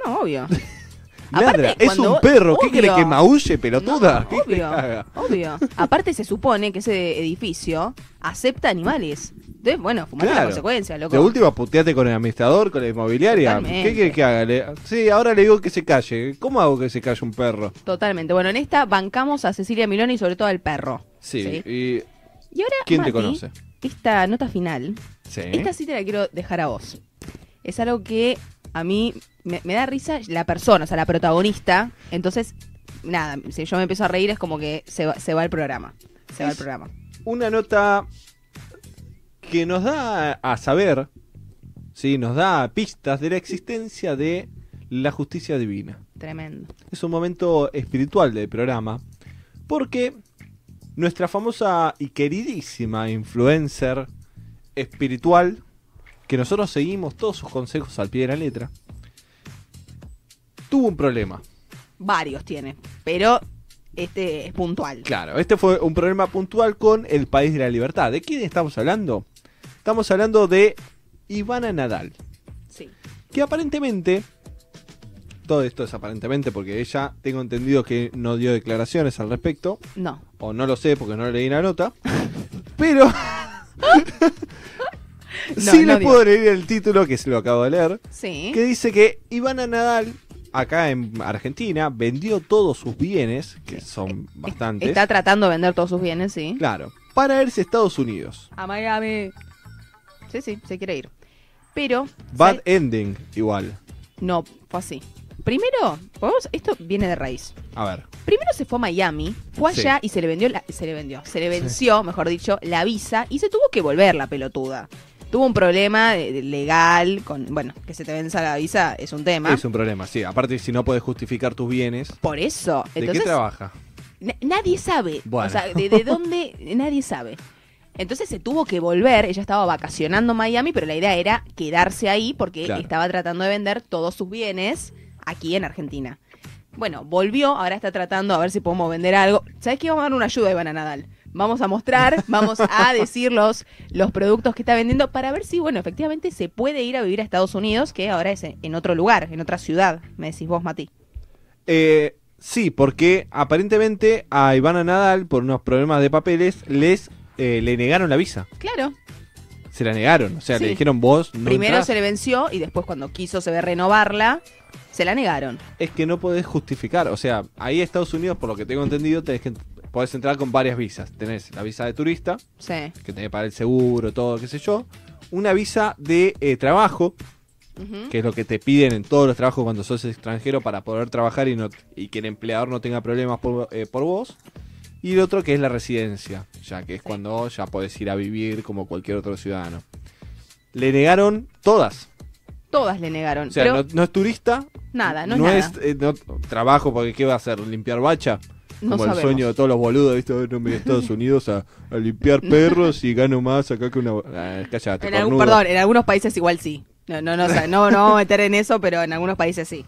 [0.05, 0.47] No, obvio.
[1.31, 2.81] Ladra, Aparte, es cuando un vos- perro, ¿qué obvio.
[2.81, 4.21] crees que maulle, pelotuda?
[4.21, 5.07] No, ¿Qué crees obvio, que haga?
[5.15, 5.59] obvio.
[5.77, 9.33] Aparte se supone que ese edificio acepta animales.
[9.79, 10.41] Bueno, fumate Claro.
[10.41, 11.13] la consecuencia, loco.
[11.17, 13.57] De última, puteate con el administrador, con la inmobiliaria.
[13.57, 13.89] Totalmente.
[13.89, 14.45] ¿Qué quieres que haga?
[14.45, 16.37] Le- Sí, ahora le digo que se calle.
[16.39, 17.73] ¿Cómo hago que se calle un perro?
[17.85, 18.33] Totalmente.
[18.33, 21.05] Bueno, en esta bancamos a Cecilia Miloni y sobre todo al perro.
[21.21, 21.63] Sí, Sí.
[21.71, 22.03] y...
[22.57, 23.51] Y ahora, ¿Quién te conoce?
[23.83, 24.95] Esta nota final,
[25.29, 25.41] Sí.
[25.53, 27.01] esta sí te la quiero dejar a vos.
[27.65, 28.39] Es algo que
[28.73, 29.13] a mí
[29.43, 31.91] me, me da risa la persona, o sea, la protagonista.
[32.13, 32.55] Entonces,
[33.03, 35.51] nada, si yo me empiezo a reír es como que se va, se va el
[35.51, 35.95] programa.
[36.37, 36.91] Se va el programa.
[37.25, 38.07] Una nota
[39.51, 41.09] que nos da a saber,
[41.93, 44.49] sí, nos da pistas de la existencia de
[44.91, 46.01] la justicia divina.
[46.19, 46.75] Tremendo.
[46.91, 49.01] Es un momento espiritual del programa,
[49.67, 50.15] porque
[50.97, 54.07] nuestra famosa y queridísima influencer
[54.75, 55.63] espiritual,
[56.27, 58.71] que nosotros seguimos todos sus consejos al pie de la letra,
[60.69, 61.41] tuvo un problema.
[61.99, 63.41] Varios tiene, pero
[63.97, 65.03] este es puntual.
[65.03, 68.11] Claro, este fue un problema puntual con el país de la libertad.
[68.11, 69.27] ¿De quién estamos hablando?
[69.85, 70.77] Estamos hablando de
[71.29, 72.15] Ivana Nadal,
[72.71, 72.89] Sí.
[73.31, 74.23] que aparentemente,
[75.47, 80.23] todo esto es aparentemente porque ella, tengo entendido que no dio declaraciones al respecto, No.
[80.39, 81.93] o no lo sé porque no leí la nota,
[82.79, 83.13] pero
[85.59, 88.53] sí no les puedo leer el título que se lo acabo de leer, Sí.
[88.55, 90.15] que dice que Ivana Nadal,
[90.55, 95.91] acá en Argentina, vendió todos sus bienes, que son bastantes, Está tratando de vender todos
[95.91, 96.55] sus bienes, sí.
[96.57, 98.49] claro, para irse a Estados Unidos.
[98.57, 99.29] A Miami.
[100.35, 101.09] Sí, sí, se quiere ir.
[101.75, 102.09] Pero.
[102.33, 102.63] Bad ¿sabes?
[102.67, 103.79] ending, igual.
[104.21, 105.03] No, fue así.
[105.45, 105.99] Primero,
[106.53, 107.53] esto viene de raíz.
[107.75, 108.05] A ver.
[108.25, 109.81] Primero se fue a Miami, fue Sí.
[109.83, 112.83] allá y se le vendió, la- se le vendió, se le venció, mejor dicho, la
[112.85, 114.89] visa y se tuvo que volver la pelotuda.
[115.31, 119.13] Tuvo un problema de- de legal con, bueno, que se te venza la visa es
[119.13, 119.53] un tema.
[119.53, 120.23] Es un problema, sí.
[120.25, 122.11] Aparte, si no puedes justificar tus bienes.
[122.21, 123.73] Por eso, ¿De qué trabaja?
[124.21, 125.49] na- nadie sabe, Bueno.
[125.49, 127.37] o sea, de, de dónde nadie sabe.
[127.97, 132.09] Entonces se tuvo que volver, ella estaba vacacionando en Miami, pero la idea era quedarse
[132.09, 132.81] ahí porque Claro.
[132.81, 134.93] estaba tratando de vender todos sus bienes
[135.25, 136.19] aquí en Argentina.
[136.77, 139.45] Bueno, volvió, ahora está tratando a ver si podemos vender algo.
[139.61, 139.91] ¿Sabes qué?
[139.91, 141.07] Vamos a dar una ayuda a Ivana Nadal.
[141.33, 145.61] vamos a mostrar, vamos a decir los, los productos que está vendiendo para ver si,
[145.61, 148.75] bueno, efectivamente se puede ir a vivir a Estados Unidos, que ahora es en, en
[148.75, 150.91] otro lugar, en otra ciudad, me decís vos, Mati.
[151.67, 157.09] Eh, sí, porque aparentemente a Ivana Nadal, por unos problemas de papeles, les
[157.39, 158.47] eh, le negaron la visa.
[158.59, 158.93] Claro,
[159.71, 160.37] Se la negaron.
[160.37, 160.65] O sea, Sí.
[160.65, 161.35] le dijeron vos.
[161.35, 161.87] No primero entrás.
[161.89, 164.41] se le venció y después cuando quiso se ve renovarla,
[164.93, 165.59] se la negaron.
[165.81, 167.09] Es que no podés justificar.
[167.09, 169.53] O sea, ahí a Estados Unidos, por lo que tengo entendido, tenés que,
[169.91, 171.11] podés entrar con varias visas.
[171.19, 172.93] Tenés la visa de turista, Sí.
[173.05, 174.87] que tenés para el seguro, todo, qué sé yo.
[175.33, 177.17] Una visa de eh, trabajo,
[177.77, 178.09] Ujú.
[178.11, 181.11] que es lo que te piden en todos los trabajos cuando sos extranjero para poder
[181.11, 184.37] trabajar y, no, y que el empleador no tenga problemas por, eh, por vos.
[185.05, 188.15] Y el otro que es la residencia, ya que es cuando ya podés ir a
[188.15, 189.83] vivir como cualquier otro ciudadano.
[190.73, 192.09] Le negaron todas.
[192.71, 193.49] Todas le negaron.
[193.49, 194.65] O sea, pero no, no es turista.
[194.95, 195.73] nada, no es nada.
[195.83, 196.15] eh, no-
[196.49, 197.61] trabajo porque ¿qué va a hacer?
[197.61, 198.41] ¿Limpiar bacha?
[198.81, 199.23] no como el sabemos.
[199.31, 200.33] sueño de todos los boludos, ¿viste?
[200.49, 204.13] No me Estados Unidos a, a limpiar perros y gano más acá que una...
[204.35, 206.83] Ah, cállate, En algún- perdón, en algunos países igual sí.
[207.09, 209.37] No, no, no, o sea, no, no vamos a meter en eso, pero en algunos
[209.37, 209.85] países sí.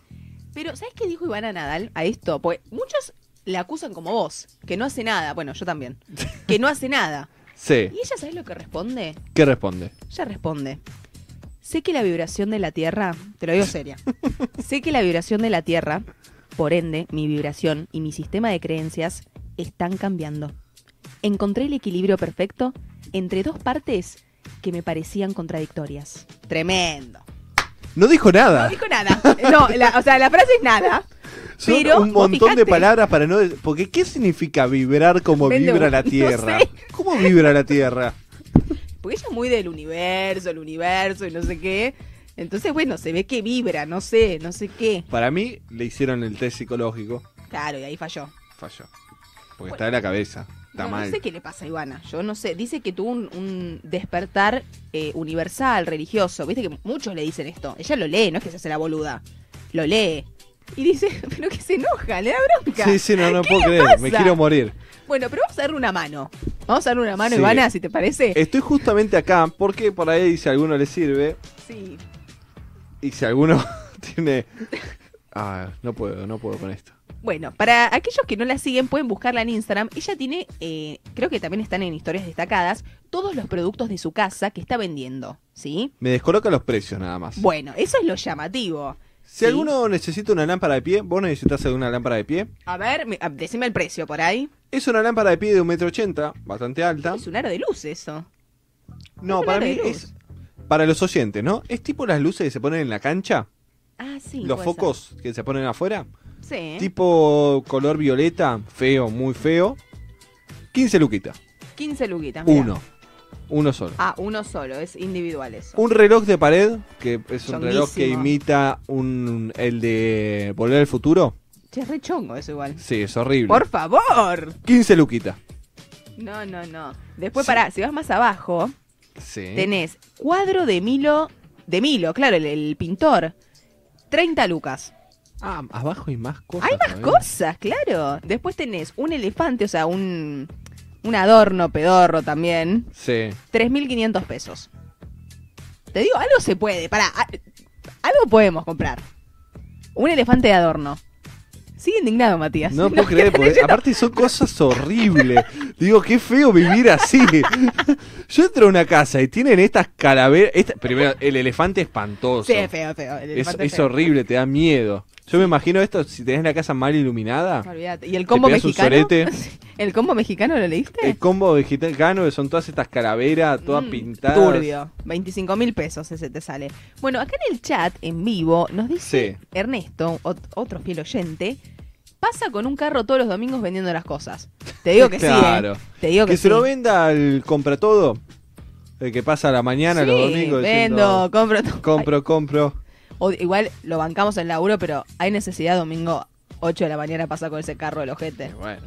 [0.53, 2.39] Pero, ¿sabes qué dijo Ivana Nadal a esto?
[2.41, 3.13] Porque muchos
[3.47, 5.33] le acusan como vos, que no hace nada.
[5.33, 5.97] Bueno, yo también.
[6.47, 7.29] Que no hace nada.
[7.57, 7.91] Sí.
[7.93, 9.17] ¿Y ella sabes lo que responde?
[9.35, 9.91] ¿Qué responde?
[10.11, 10.79] Ella responde.
[11.61, 13.97] Sé que la vibración de la Tierra, te lo digo seria,
[14.65, 16.05] sé que la vibración de la Tierra,
[16.57, 19.23] por ende, mi vibración y mi sistema de creencias
[19.57, 20.53] están cambiando.
[21.23, 22.73] Encontré el equilibrio perfecto
[23.13, 24.25] entre dos partes
[24.63, 26.27] que me parecían contradictorias.
[26.47, 27.26] Tremendo.
[27.97, 28.65] No dijo nada.
[28.65, 29.21] No dijo nada.
[29.51, 31.03] No, la- o sea, la frase es nada.
[31.57, 33.39] Son pero un montón de palabras para no...
[33.63, 36.59] Porque ¿qué significa vibrar como vibra la no Tierra?
[36.61, 36.69] sé.
[36.93, 38.13] ¿Cómo vibra la Tierra?
[39.01, 41.95] Porque ella es muy del universo, el universo y no sé qué.
[42.37, 45.03] Entonces, bueno, se ve que vibra, no sé, no sé qué.
[45.11, 47.23] Para mí le hicieron el test psicológico.
[47.49, 48.29] Claro, y ahí falló.
[48.59, 48.85] Falló.
[49.57, 50.47] Porque está en la cabeza.
[50.77, 51.07] Está no, mal.
[51.11, 52.03] no sé qué le pasa a Ivana.
[52.11, 52.55] Yo no sé.
[52.55, 54.63] Dice que tuvo un, un despertar
[54.93, 56.47] eh, universal, religioso.
[56.47, 57.75] Viste que muchos le dicen esto.
[57.79, 59.23] Ella lo lee, no es que se hace la boluda.
[59.73, 60.25] Lo lee.
[60.77, 62.85] Y dice, pero que se enoja, le da bronca.
[62.85, 63.85] Sí, sí, no, no ¿Qué puedo creer.
[63.85, 63.99] pasa?
[63.99, 64.73] Me quiero morir.
[65.09, 66.31] Bueno, pero vamos a darle una mano.
[66.67, 67.41] Vamos a darle una mano, Sí.
[67.41, 68.33] Ivana, si te parece.
[68.35, 71.97] Estoy justamente acá porque por ahí si a alguno le sirve Sí.
[73.01, 73.65] y si alguno
[74.15, 74.45] tiene...
[75.33, 76.93] Ah, no puedo, no puedo con esto.
[77.27, 79.89] Bueno, para aquellos que no la siguen, pueden buscarla en Instagram.
[79.97, 84.13] Ella tiene, eh, creo que también están en historias destacadas, todos los productos de su
[84.13, 85.37] casa que está vendiendo.
[85.53, 85.93] ¿Sí?
[85.99, 87.41] Me descoloca los precios nada más.
[87.43, 88.97] Bueno, eso es lo llamativo.
[89.25, 89.45] Si Sí.
[89.47, 92.47] alguno necesita una lámpara de pie, vos necesitas una lámpara de pie.
[92.65, 94.49] A ver, me- ah, decime el precio por ahí.
[94.71, 97.17] Es una lámpara de pie de un metro ochenta, bastante alta.
[97.17, 98.25] Es un aro de luz eso.
[99.21, 100.15] No, para mí es...
[100.69, 101.65] Para los oyentes, ¿no?
[101.67, 103.49] Es tipo las luces que se ponen en la cancha,
[103.99, 104.43] Ah, sí.
[104.45, 106.07] los focos que se ponen afuera.
[106.41, 106.77] Sí.
[106.79, 109.77] Tipo color violeta, feo, muy feo.
[110.73, 111.41] 15 luquitas.
[111.77, 112.45] 15 luquitas.
[112.47, 112.61] mirá.
[112.61, 112.81] Uno.
[113.49, 113.93] Uno solo.
[113.99, 115.81] Ah, uno solo, es individual eso.
[115.81, 120.87] Un reloj de pared, que es un reloj que imita un, el de Volver al
[120.89, 121.37] Futuro.
[121.71, 122.79] Che, es re chongo eso igual.
[122.79, 123.49] Sí, es horrible.
[123.49, 124.53] Por favor.
[124.65, 125.37] 15 luquitas.
[126.17, 126.93] No, no, no.
[127.17, 127.51] Después, Sí.
[127.51, 128.69] pará, si vas más abajo,
[129.21, 129.53] Sí.
[129.55, 131.29] tenés cuadro de Milo,
[131.67, 133.35] de Milo, claro, el, el pintor.
[134.09, 134.93] 30 lucas.
[135.41, 136.71] Ah, abajo hay más cosas.
[136.71, 137.19] Hay más todavía.
[137.19, 138.19] cosas, claro.
[138.23, 140.49] Después tenés un elefante, o sea, un,
[141.03, 142.87] un adorno pedorro también.
[142.93, 143.29] Sí.
[143.53, 144.71] 3.500 pesos.
[145.93, 146.89] Te digo, algo se puede.
[146.89, 147.07] Pará,
[148.03, 149.01] algo podemos comprar.
[149.95, 150.99] Un elefante de adorno.
[151.77, 152.73] Sigue indignado, Matías.
[152.73, 155.45] No puedo creer, porque aparte son cosas horribles.
[155.79, 157.21] Digo, qué feo vivir así.
[158.29, 160.51] Yo entro a una casa y tienen estas calaveras.
[160.55, 162.45] esta- primero, el elefante espantoso.
[162.45, 163.19] Sí, es feo, feo.
[163.19, 163.85] El Es, elefante es feo.
[163.87, 165.05] horrible, te da miedo.
[165.29, 167.63] Yo me imagino esto si tenés la casa mal iluminada.
[167.69, 168.07] Olvídate.
[168.07, 168.97] ¿Y el combo mexicano?
[169.79, 171.01] ¿El combo mexicano lo leíste?
[171.07, 174.37] El combo mexicano que son todas estas calaveras, todas Mm, pintadas.
[174.39, 174.91] Turbio.
[175.05, 176.69] 25 mil pesos ese te sale.
[177.01, 179.47] Bueno, acá en el chat, en vivo, nos dice Sí.
[179.53, 181.57] Ernesto, ot- otro fiel oyente,
[182.21, 184.49] pasa con un carro todos los domingos vendiendo las cosas.
[184.85, 185.75] Te digo que Claro.
[185.77, 185.99] sí, ¿eh?
[186.03, 186.49] Te digo que, Que se sí.
[186.49, 188.17] lo venda al compra todo.
[189.01, 190.63] El que pasa a la mañana, Sí, los domingos.
[190.63, 191.83] vendo, diciendo, compro todo.
[191.83, 192.75] compro, compro.
[193.19, 196.27] O- igual lo bancamos en el laburo, pero hay necesidad domingo
[196.61, 198.51] 8 de la mañana pasa con ese carro del ojete.
[198.51, 198.83] Y bueno,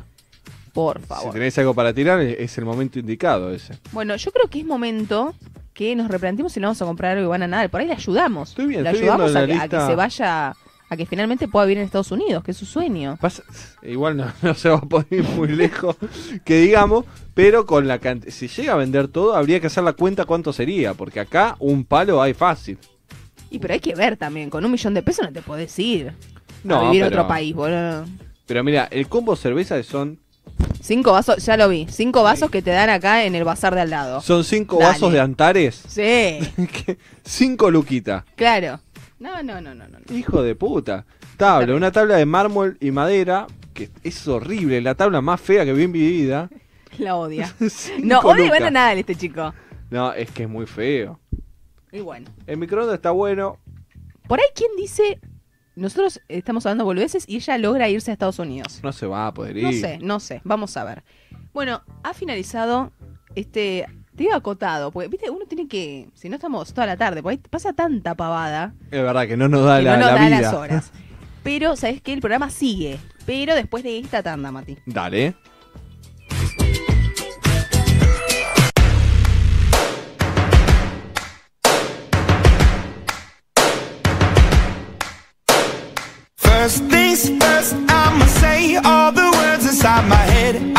[0.73, 1.33] Por si favor.
[1.33, 3.73] tenés algo para tirar, es el momento indicado ese.
[3.91, 5.33] Bueno, yo creo que es momento
[5.73, 7.67] que nos replanteemos si le vamos a comprar algo y van a nada.
[7.69, 8.49] Por ahí le ayudamos.
[8.49, 10.49] Estoy bien, le estoy ayudamos a, que se vaya,
[10.89, 13.17] a que finalmente pueda vivir en Estados Unidos, que es su sueño.
[13.21, 13.43] Pasa-
[13.83, 15.95] igual no, no se va a poder ir muy lejos,
[16.43, 18.31] que digamos, pero con la cantidad.
[18.33, 21.85] Si llega a vender todo, habría que hacer la cuenta cuánto sería, porque acá un
[21.85, 22.77] palo hay fácil.
[23.49, 26.13] Y pero hay que ver también, con un millón de pesos no te podés ir
[26.63, 28.05] No, a vivir a otro país, boludo.
[28.45, 30.19] Pero mira, el combo cerveza son
[30.81, 31.85] Cinco vasos, ya lo vi.
[31.89, 34.21] Cinco vasos que te dan acá en el bazar de al lado.
[34.21, 34.91] Son cinco Dale.
[34.93, 35.83] vasos de Antares.
[35.87, 36.39] Sí,
[37.23, 38.23] cinco luquitas.
[38.35, 38.79] claro.
[39.19, 40.15] No, no, no, no, no.
[40.15, 41.05] Hijo de puta.
[41.35, 43.47] Tabla, una tabla de mármol y madera.
[43.73, 44.79] Que es horrible.
[44.81, 46.49] La tabla más fea que vi en mi vida.
[46.97, 47.53] La odia.
[48.01, 48.61] No, odia lucas.
[48.61, 49.53] a nada este chico.
[49.89, 51.19] No, es que es muy feo.
[51.91, 52.29] Y bueno.
[52.47, 53.57] El microondas está bueno.
[54.27, 55.19] Por ahí, ¿quién dice?
[55.75, 58.81] Nosotros estamos hablando boludeces y ella logra irse a Estados Unidos.
[58.83, 59.63] No se va a poder ir.
[59.63, 60.41] No sé, no sé.
[60.43, 61.03] Vamos a ver.
[61.53, 62.91] Bueno, ha finalizado
[63.35, 63.85] este.
[64.15, 66.09] Te digo acotado, porque viste, uno tiene que.
[66.13, 69.47] Si no estamos toda la tarde, porque ahí pasa tanta pavada Es verdad que no
[69.47, 70.41] nos da que la, no nos la da vida.
[70.41, 70.91] las horas.
[71.43, 72.11] Pero, ¿sabes qué?
[72.11, 72.99] El programa sigue.
[73.25, 74.77] Pero después de esta tanda, Mati.
[74.85, 75.35] Dale.
[86.69, 90.78] First things first, I'ma say all the words inside my head.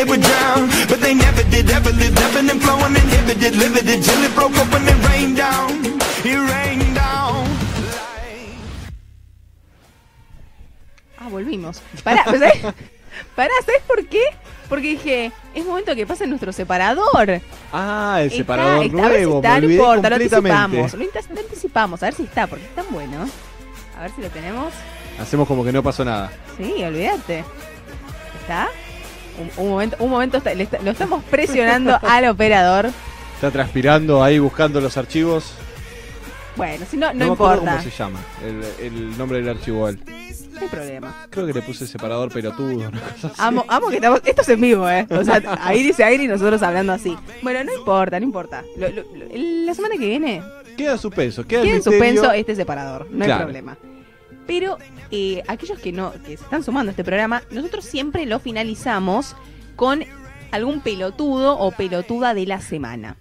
[0.00, 1.68] They would drown, but they never did.
[1.70, 5.70] Ever lived, ebbing and flowing, inhibited, limited, till it broke up when it rained down.
[6.24, 7.44] It rained down.
[7.92, 8.56] Like...
[11.18, 11.82] Ah, volvimos.
[12.02, 12.62] Pará, ¿sabes?
[13.36, 14.22] Pará, ¿sabes por qué?
[14.70, 17.40] Porque dije, es momento que pase nuestro separador.
[17.72, 19.36] Ah, el Está, separador está, a ver si nuevo.
[19.40, 20.94] está, me no importa, lo anticipamos.
[20.94, 23.28] Lo anticipamos, a ver si está, porque es tan bueno.
[23.98, 24.72] A ver si lo tenemos.
[25.20, 26.30] Hacemos como que no pasó nada.
[26.56, 27.44] Sí, olvídate.
[28.40, 28.68] ¿Está?
[29.38, 32.90] Un, un momento, un momento está- le está- lo estamos presionando al operador.
[33.36, 35.54] Está transpirando ahí buscando los archivos.
[36.56, 37.70] Bueno, si no, no, acuerdo importa.
[37.78, 39.98] cómo se llama el, el nombre del archivo él.
[40.52, 41.26] No hay problema.
[41.30, 42.88] Creo que le puse separador pelotudo.
[42.88, 43.36] una cosa así.
[43.38, 44.20] Amo, amo que estamos.
[44.24, 45.06] Esto es en vivo, ¿eh?
[45.10, 47.16] O sea, ahí dice aire y nosotros hablando así.
[47.40, 48.62] Bueno, no importa, no importa.
[48.76, 50.42] Lo- lo- lo- la semana que viene
[50.76, 51.46] Queda en suspenso.
[51.46, 53.06] Queda, queda en suspenso este separador.
[53.10, 53.76] No hay problema.
[54.50, 54.78] Pero
[55.12, 59.36] eh, aquellos que no que se están sumando a este programa, nosotros siempre lo finalizamos
[59.76, 60.04] con
[60.50, 63.16] algún pelotudo o pelotuda de la semana.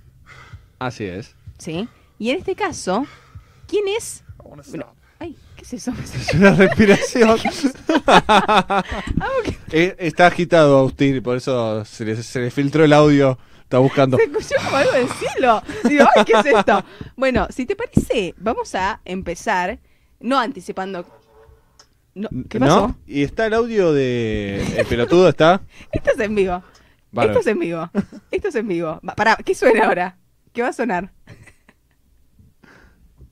[0.79, 1.35] Así es.
[1.59, 1.87] ¿Sí?
[2.17, 3.05] Y en este caso,
[3.67, 4.23] ¿quién es?
[4.43, 4.87] Bueno,
[5.19, 5.93] ay, ¿qué es eso?
[6.01, 7.37] Es una respiración.
[9.71, 13.37] Eh, Está agitado Agustín, por eso se le, se le filtró el audio.
[13.61, 14.17] Está buscando.
[14.17, 15.61] Se escuchó como algo del cielo.
[15.83, 16.83] Digo, ay, ¿qué es esto?
[17.15, 19.77] Bueno, si te parece, vamos a empezar,
[20.19, 21.18] no anticipando.
[22.15, 22.87] No, ¿Qué pasó?
[22.89, 22.97] ¿No?
[23.05, 24.63] Y está el audio de.
[24.77, 25.61] El pelotudo está.
[25.91, 26.63] Esto es en vivo.
[27.13, 27.89] Esto es en vivo.
[28.31, 28.99] Esto es en vivo.
[29.07, 30.17] Va, Pará, ¿qué suena ahora?
[30.53, 31.11] ¿Qué va a sonar?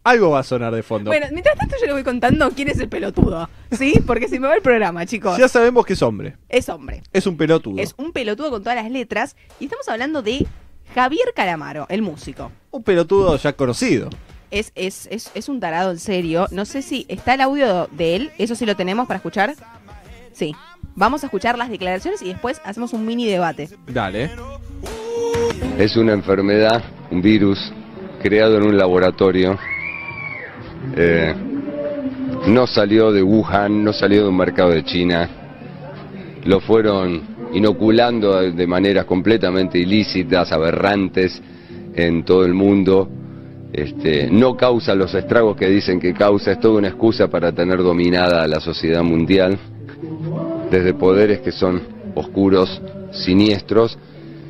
[0.03, 1.11] Algo va a sonar de fondo.
[1.11, 3.49] Bueno, mientras tanto yo le voy contando quién es el pelotudo.
[3.71, 4.01] ¿Sí?
[4.07, 5.37] Porque si me va el programa, chicos.
[5.37, 6.37] Ya sabemos que es hombre.
[6.47, 7.03] Es hombre.
[7.11, 7.77] Es un pelotudo.
[7.81, 9.35] Es un pelotudo con todas las letras.
[9.59, 10.47] Y estamos hablando de
[10.95, 12.53] Javier Calamaro, el músico.
[12.71, 14.09] Un pelotudo ya conocido.
[14.49, 16.47] Es, es, es, es un tarado en serio.
[16.51, 18.31] No sé si está el audio de él.
[18.37, 19.55] Eso sí lo tenemos para escuchar.
[20.31, 20.55] Sí.
[20.95, 23.69] Vamos a escuchar las declaraciones y después hacemos un mini debate.
[23.87, 24.31] Dale.
[25.77, 27.59] Es una enfermedad, un virus
[28.21, 29.57] creado en un laboratorio.
[30.95, 31.35] Eh,
[32.47, 35.29] no salió de Wuhan, no salió de un mercado de China.
[36.45, 41.41] Lo fueron inoculando de maneras completamente ilícitas, aberrantes
[41.93, 43.09] en todo el mundo.
[43.73, 47.79] Este, no causa los estragos que dicen que causa, es toda una excusa para tener
[47.83, 49.57] dominada a la sociedad mundial,
[50.71, 51.81] desde poderes que son
[52.15, 53.97] oscuros, siniestros,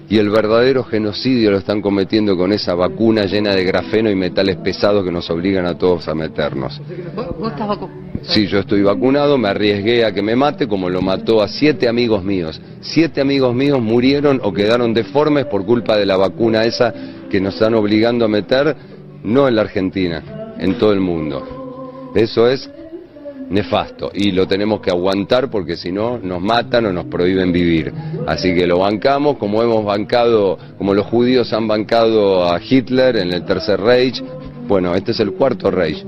[0.10, 4.56] y el verdadero genocidio lo están cometiendo con esa vacuna llena de grafeno y metales
[4.56, 6.80] pesados que nos obligan a todos a meternos.
[7.14, 7.90] ¿Vos estás vacu-
[8.22, 11.88] Sí, yo estoy vacunado, me arriesgué a que me mate como lo mató a siete
[11.90, 12.60] amigos míos.
[12.80, 16.94] Siete amigos míos murieron o quedaron deformes por culpa de la vacuna esa
[17.30, 18.76] que nos están obligando a meter,
[19.24, 22.12] no en la Argentina, en todo el mundo.
[22.16, 22.70] Eso es
[23.50, 27.94] nefasto y lo tenemos que aguantar porque si no nos matan o nos prohíben vivir.
[28.26, 33.34] Así que lo bancamos como hemos bancado, como los judíos han bancado a Hitler en
[33.34, 34.22] el Tercer Reich.
[34.68, 36.06] Bueno, este es el Cuarto Reich.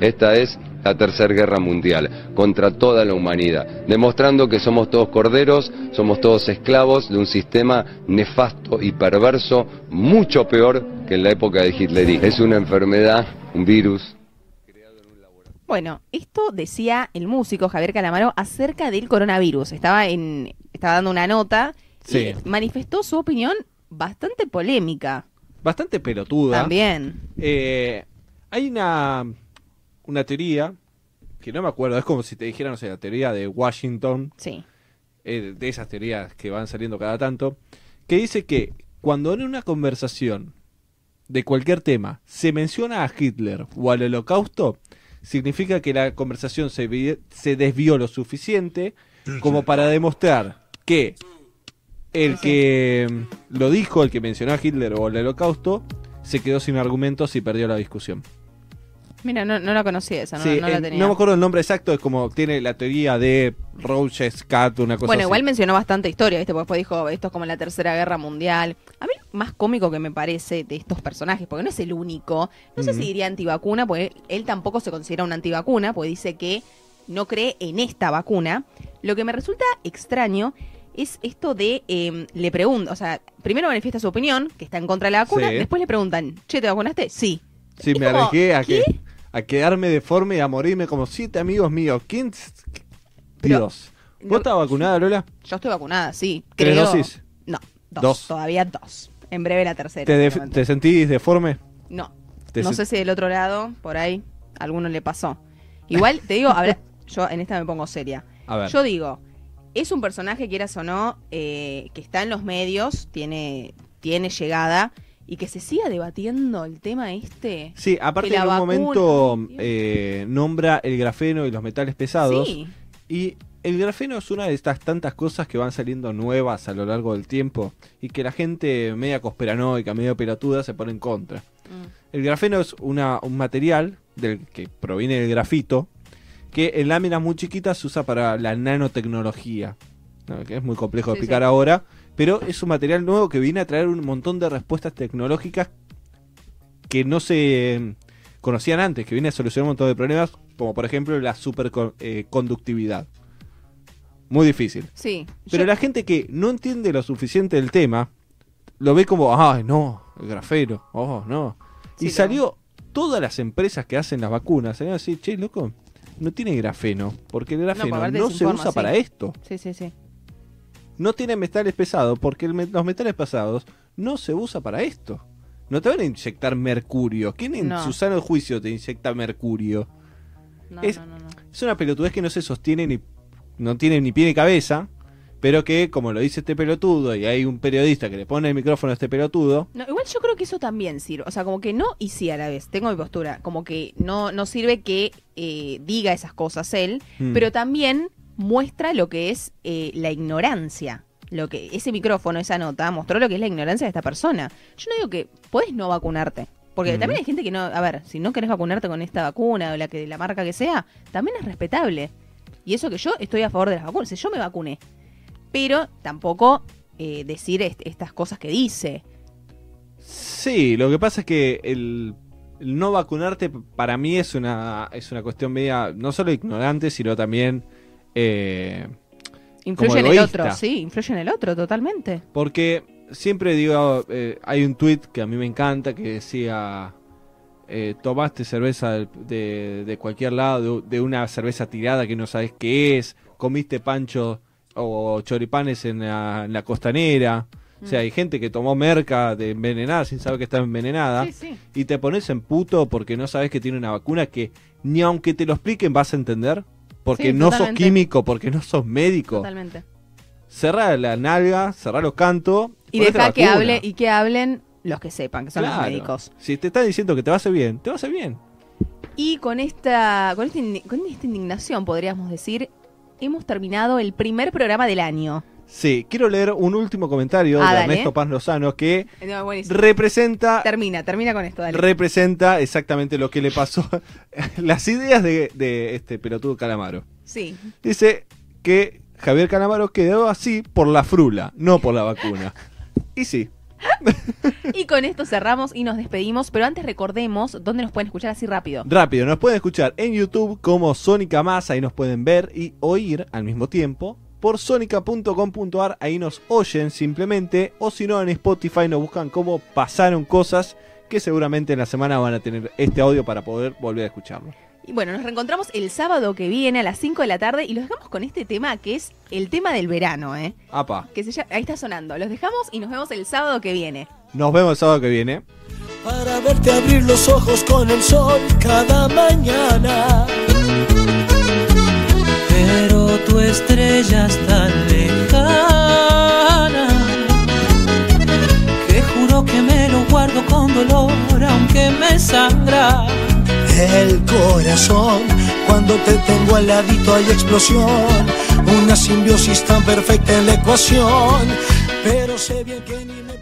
[0.00, 0.58] Esta es
[0.92, 6.48] la Tercera Guerra Mundial contra toda la humanidad, demostrando que somos todos corderos, somos todos
[6.48, 12.24] esclavos de un sistema nefasto y perverso, mucho peor que en la época de Hitler.
[12.24, 14.14] Es una enfermedad, un virus,
[15.66, 19.72] Bueno, esto decía el músico Javier Calamaro acerca del coronavirus.
[19.72, 21.74] Estaba en estaba dando una nota
[22.04, 22.32] Sí.
[22.44, 23.52] y manifestó su opinión
[23.90, 25.26] bastante polémica
[25.62, 26.60] Bastante pelotuda.
[26.60, 27.20] también.
[27.36, 28.02] Eh,
[28.50, 29.26] hay una,
[30.08, 30.74] una teoría
[31.40, 34.32] que no me acuerdo, es como si te dijeran, no sé, la teoría de Washington,
[34.38, 34.64] Sí.
[35.24, 37.56] eh, de esas teorías que van saliendo cada tanto,
[38.08, 40.54] que dice que cuando en una conversación
[41.28, 44.78] de cualquier tema se menciona a Hitler o al holocausto,
[45.22, 48.94] significa que la conversación se, se desvió lo suficiente
[49.40, 51.14] como para demostrar que
[52.14, 55.84] el que mm, lo dijo, el que mencionó a Hitler o el holocausto,
[56.22, 58.22] se quedó sin argumentos y perdió la discusión.
[59.28, 60.98] Mira, no, no la conocí esa, no, Sí, no la eh, tenía.
[60.98, 64.96] no me acuerdo el nombre exacto, es como tiene la teoría de Roches Cat, una
[64.96, 65.26] cosa Bueno, así.
[65.26, 66.54] igual mencionó bastante historia, ¿viste?
[66.54, 68.74] Porque después dijo, esto es como la Tercera Guerra Mundial.
[69.00, 71.92] A mí lo más cómico que me parece de estos personajes, porque no es el
[71.92, 76.36] único, no sé si diría antivacuna, porque él tampoco se considera un antivacuna, porque dice
[76.36, 76.62] que
[77.06, 78.64] no cree en esta vacuna.
[79.02, 80.54] Lo que me resulta extraño
[80.94, 84.86] es esto de, eh, le pregunta, o sea, primero manifiesta su opinión, que está en
[84.86, 85.54] contra de la vacuna, Sí.
[85.56, 87.10] después le preguntan, che, ¿te vacunaste?
[87.10, 87.40] Sí.
[87.78, 88.82] Sí, Es me como, arriesgué a, ¿qué?
[88.84, 89.00] que,
[89.32, 92.02] a quedarme deforme y a morirme como siete amigos míos.
[92.06, 92.32] ¿Quién?
[93.40, 93.92] Pero- Dios.
[94.20, 95.24] no- ¿Vos estás vacunada, Lola?
[95.44, 96.44] Yo estoy vacunada, sí.
[96.56, 97.22] ¿Tres Creo- dosis?
[97.46, 97.58] No,
[97.90, 98.26] dos, Dos.
[98.28, 99.10] Todavía dos.
[99.30, 100.04] En breve la tercera.
[100.50, 101.58] ¿Te, sentís deforme?
[101.88, 102.12] No.
[102.52, 104.22] Te no sé si del otro lado, por ahí,
[104.58, 105.38] a alguno le pasó.
[105.88, 108.24] Igual, te digo, habrá- yo en esta me pongo seria.
[108.46, 108.70] A ver.
[108.70, 109.20] Yo digo,
[109.74, 114.92] es un personaje, quieras o no, eh, que está en los medios, tiene, tiene llegada,
[115.28, 117.72] y que se siga debatiendo el tema este.
[117.76, 122.48] Sí, aparte en un vacuna- momento eh, nombra el grafeno y los metales pesados.
[122.48, 122.66] Sí,
[123.08, 126.86] Y el grafeno es una de estas tantas cosas que van saliendo nuevas a lo
[126.86, 131.38] largo del tiempo y que la gente media conspiranoica, medio pelotuda se pone en contra.
[131.38, 131.86] Mm.
[132.16, 135.88] El grafeno es una, un material del que proviene del grafito
[136.50, 139.76] que en láminas muy chiquitas se usa para la nanotecnología.
[140.28, 140.42] ¿no?
[140.44, 141.44] Que es muy complejo de Sí, explicar sí.
[141.46, 141.84] ahora,
[142.18, 145.70] pero es un material nuevo que viene a traer un montón de respuestas tecnológicas
[146.88, 147.94] que no se eh,
[148.40, 153.06] conocían antes, que viene a solucionar un montón de problemas, como por ejemplo la superconductividad.
[154.30, 154.86] Muy difícil.
[154.94, 155.26] sí.
[155.48, 158.10] Pero Yo- la gente que no entiende lo suficiente del tema,
[158.80, 161.56] lo ve como, ay, no, el grafeno, oh, no.
[161.98, 162.58] Sí, y salió,
[162.92, 165.70] todas las empresas que hacen las vacunas, salieron así, che, loco,
[166.18, 168.74] no tiene grafeno, porque el grafeno no, se usa sí.
[168.74, 169.32] para esto.
[169.48, 169.92] Sí, sí, sí.
[170.98, 173.64] No tiene metales pesados, porque el los metales pesados
[173.96, 175.24] no se usa para esto.
[175.70, 177.34] No te van a inyectar mercurio.
[177.34, 177.84] ¿Quién en No.
[177.84, 179.88] su sano juicio te inyecta mercurio?
[180.70, 181.26] No, Es- no, no, no.
[181.52, 183.00] Es una pelotudez que no se sostiene ni.
[183.58, 184.88] no tiene ni pie ni cabeza.
[185.40, 188.56] Pero que, como lo dice este pelotudo, y hay un periodista que le pone el
[188.56, 189.68] micrófono a este pelotudo.
[189.72, 191.22] No, igual yo creo que eso también sirve.
[191.28, 192.68] O sea, como que no y sí a la vez.
[192.70, 193.38] Tengo mi postura.
[193.40, 197.34] Como que no, no sirve que eh, diga esas cosas él, Hmm.
[197.34, 201.04] pero también muestra lo que es eh, la ignorancia.
[201.30, 204.50] Lo que ese micrófono, esa nota, mostró lo que es la ignorancia de esta persona.
[204.78, 206.46] Yo no digo que puedes no vacunarte.
[206.74, 207.60] Porque también hay gente que no.
[207.60, 210.52] A ver, si no querés vacunarte con esta vacuna o la, que, la marca que
[210.52, 212.08] sea, también es respetable.
[212.64, 214.10] Y eso que yo estoy a favor de las vacunas.
[214.10, 214.78] yo me vacuné.
[215.50, 216.62] Pero tampoco
[216.98, 219.02] eh, decir est- estas cosas que dice.
[219.98, 222.14] Sí, lo que pasa es que el,
[222.60, 227.16] el no vacunarte para mí es una, es una cuestión media, no solo ignorante, sino
[227.16, 227.64] también...
[228.14, 228.86] eh,
[229.64, 232.22] Influye en el otro, sí, influye en el otro, totalmente.
[232.32, 236.94] Porque siempre digo, eh, hay un tweet que a mí me encanta que decía,
[237.68, 242.54] eh, tomaste cerveza de, de cualquier lado, de, de una cerveza tirada que no sabes
[242.58, 244.40] qué es, comiste pancho
[244.74, 247.46] o choripanes en la, en la costanera,
[247.82, 251.24] O sea, hay gente que tomó merca de envenenada sin saber que está envenenada.
[251.26, 251.58] Sí, sí.
[251.74, 254.50] Y te pones en puto porque no sabes que tiene una vacuna que
[254.82, 256.64] ni aunque te lo expliquen vas a entender.
[257.08, 259.36] Porque Sí, no sos químico, porque no sos médico.
[259.36, 259.82] Totalmente.
[260.46, 262.70] Cerrá la nalga, cerrá los cantos.
[262.90, 266.32] Y deja que hable y que hablen los que sepan, que son los médicos.
[266.38, 268.36] Si te están diciendo que te va a hacer bien, te va a hacer bien.
[269.16, 272.68] Y con esta, con esta, indi- con esta indignación, podríamos decir,
[273.20, 275.44] hemos terminado el primer programa del año.
[275.70, 277.92] Sí, quiero leer un último comentario Ah, de dale.
[277.92, 281.76] Ernesto Paz Lozano que No, representa termina, termina con esto, dale.
[281.76, 283.86] representa exactamente lo que le pasó
[284.56, 287.04] las ideas de, de este pelotudo Calamaro.
[287.24, 287.54] Sí.
[287.82, 288.24] Dice
[288.62, 292.54] que Javier Calamaro quedó así por la frula, no por la vacuna.
[293.14, 293.50] Y sí,
[294.74, 298.46] Y con esto cerramos y nos despedimos, pero antes recordemos dónde nos pueden escuchar así
[298.46, 298.84] rápido.
[298.86, 303.26] rápido, nos pueden escuchar en YouTube como Sónica Más, ahí nos pueden ver y oír
[303.32, 304.18] al mismo tiempo.
[304.40, 307.72] Por sonica.com.ar, ahí nos oyen simplemente.
[307.78, 310.76] O si no, en Spotify nos buscan como pasaron cosas
[311.08, 314.52] que seguramente en la semana van a tener este audio para poder volver a escucharlo.
[314.86, 317.74] Y bueno, nos reencontramos el sábado que viene a las 5 de la tarde y
[317.74, 320.54] los dejamos con este tema que es el tema del verano, ¿eh?
[320.70, 322.16] Apa, Que se llama- ahí está sonando.
[322.16, 324.08] Los dejamos y nos vemos el sábado que viene.
[324.32, 325.42] nos vemos el sábado que viene.
[326.04, 330.26] para verte abrir los ojos con el sol cada mañana.
[332.58, 336.88] Pero tu estrella es tan lejana
[338.88, 341.12] que juro que me lo guardo con dolor,
[341.48, 343.06] aunque me sangra.
[343.78, 345.22] El corazón,
[345.68, 348.26] cuando te tengo al ladito hay explosión,
[348.82, 351.46] una simbiosis tan perfecta en la ecuación,
[352.02, 353.37] pero sé bien que ni me.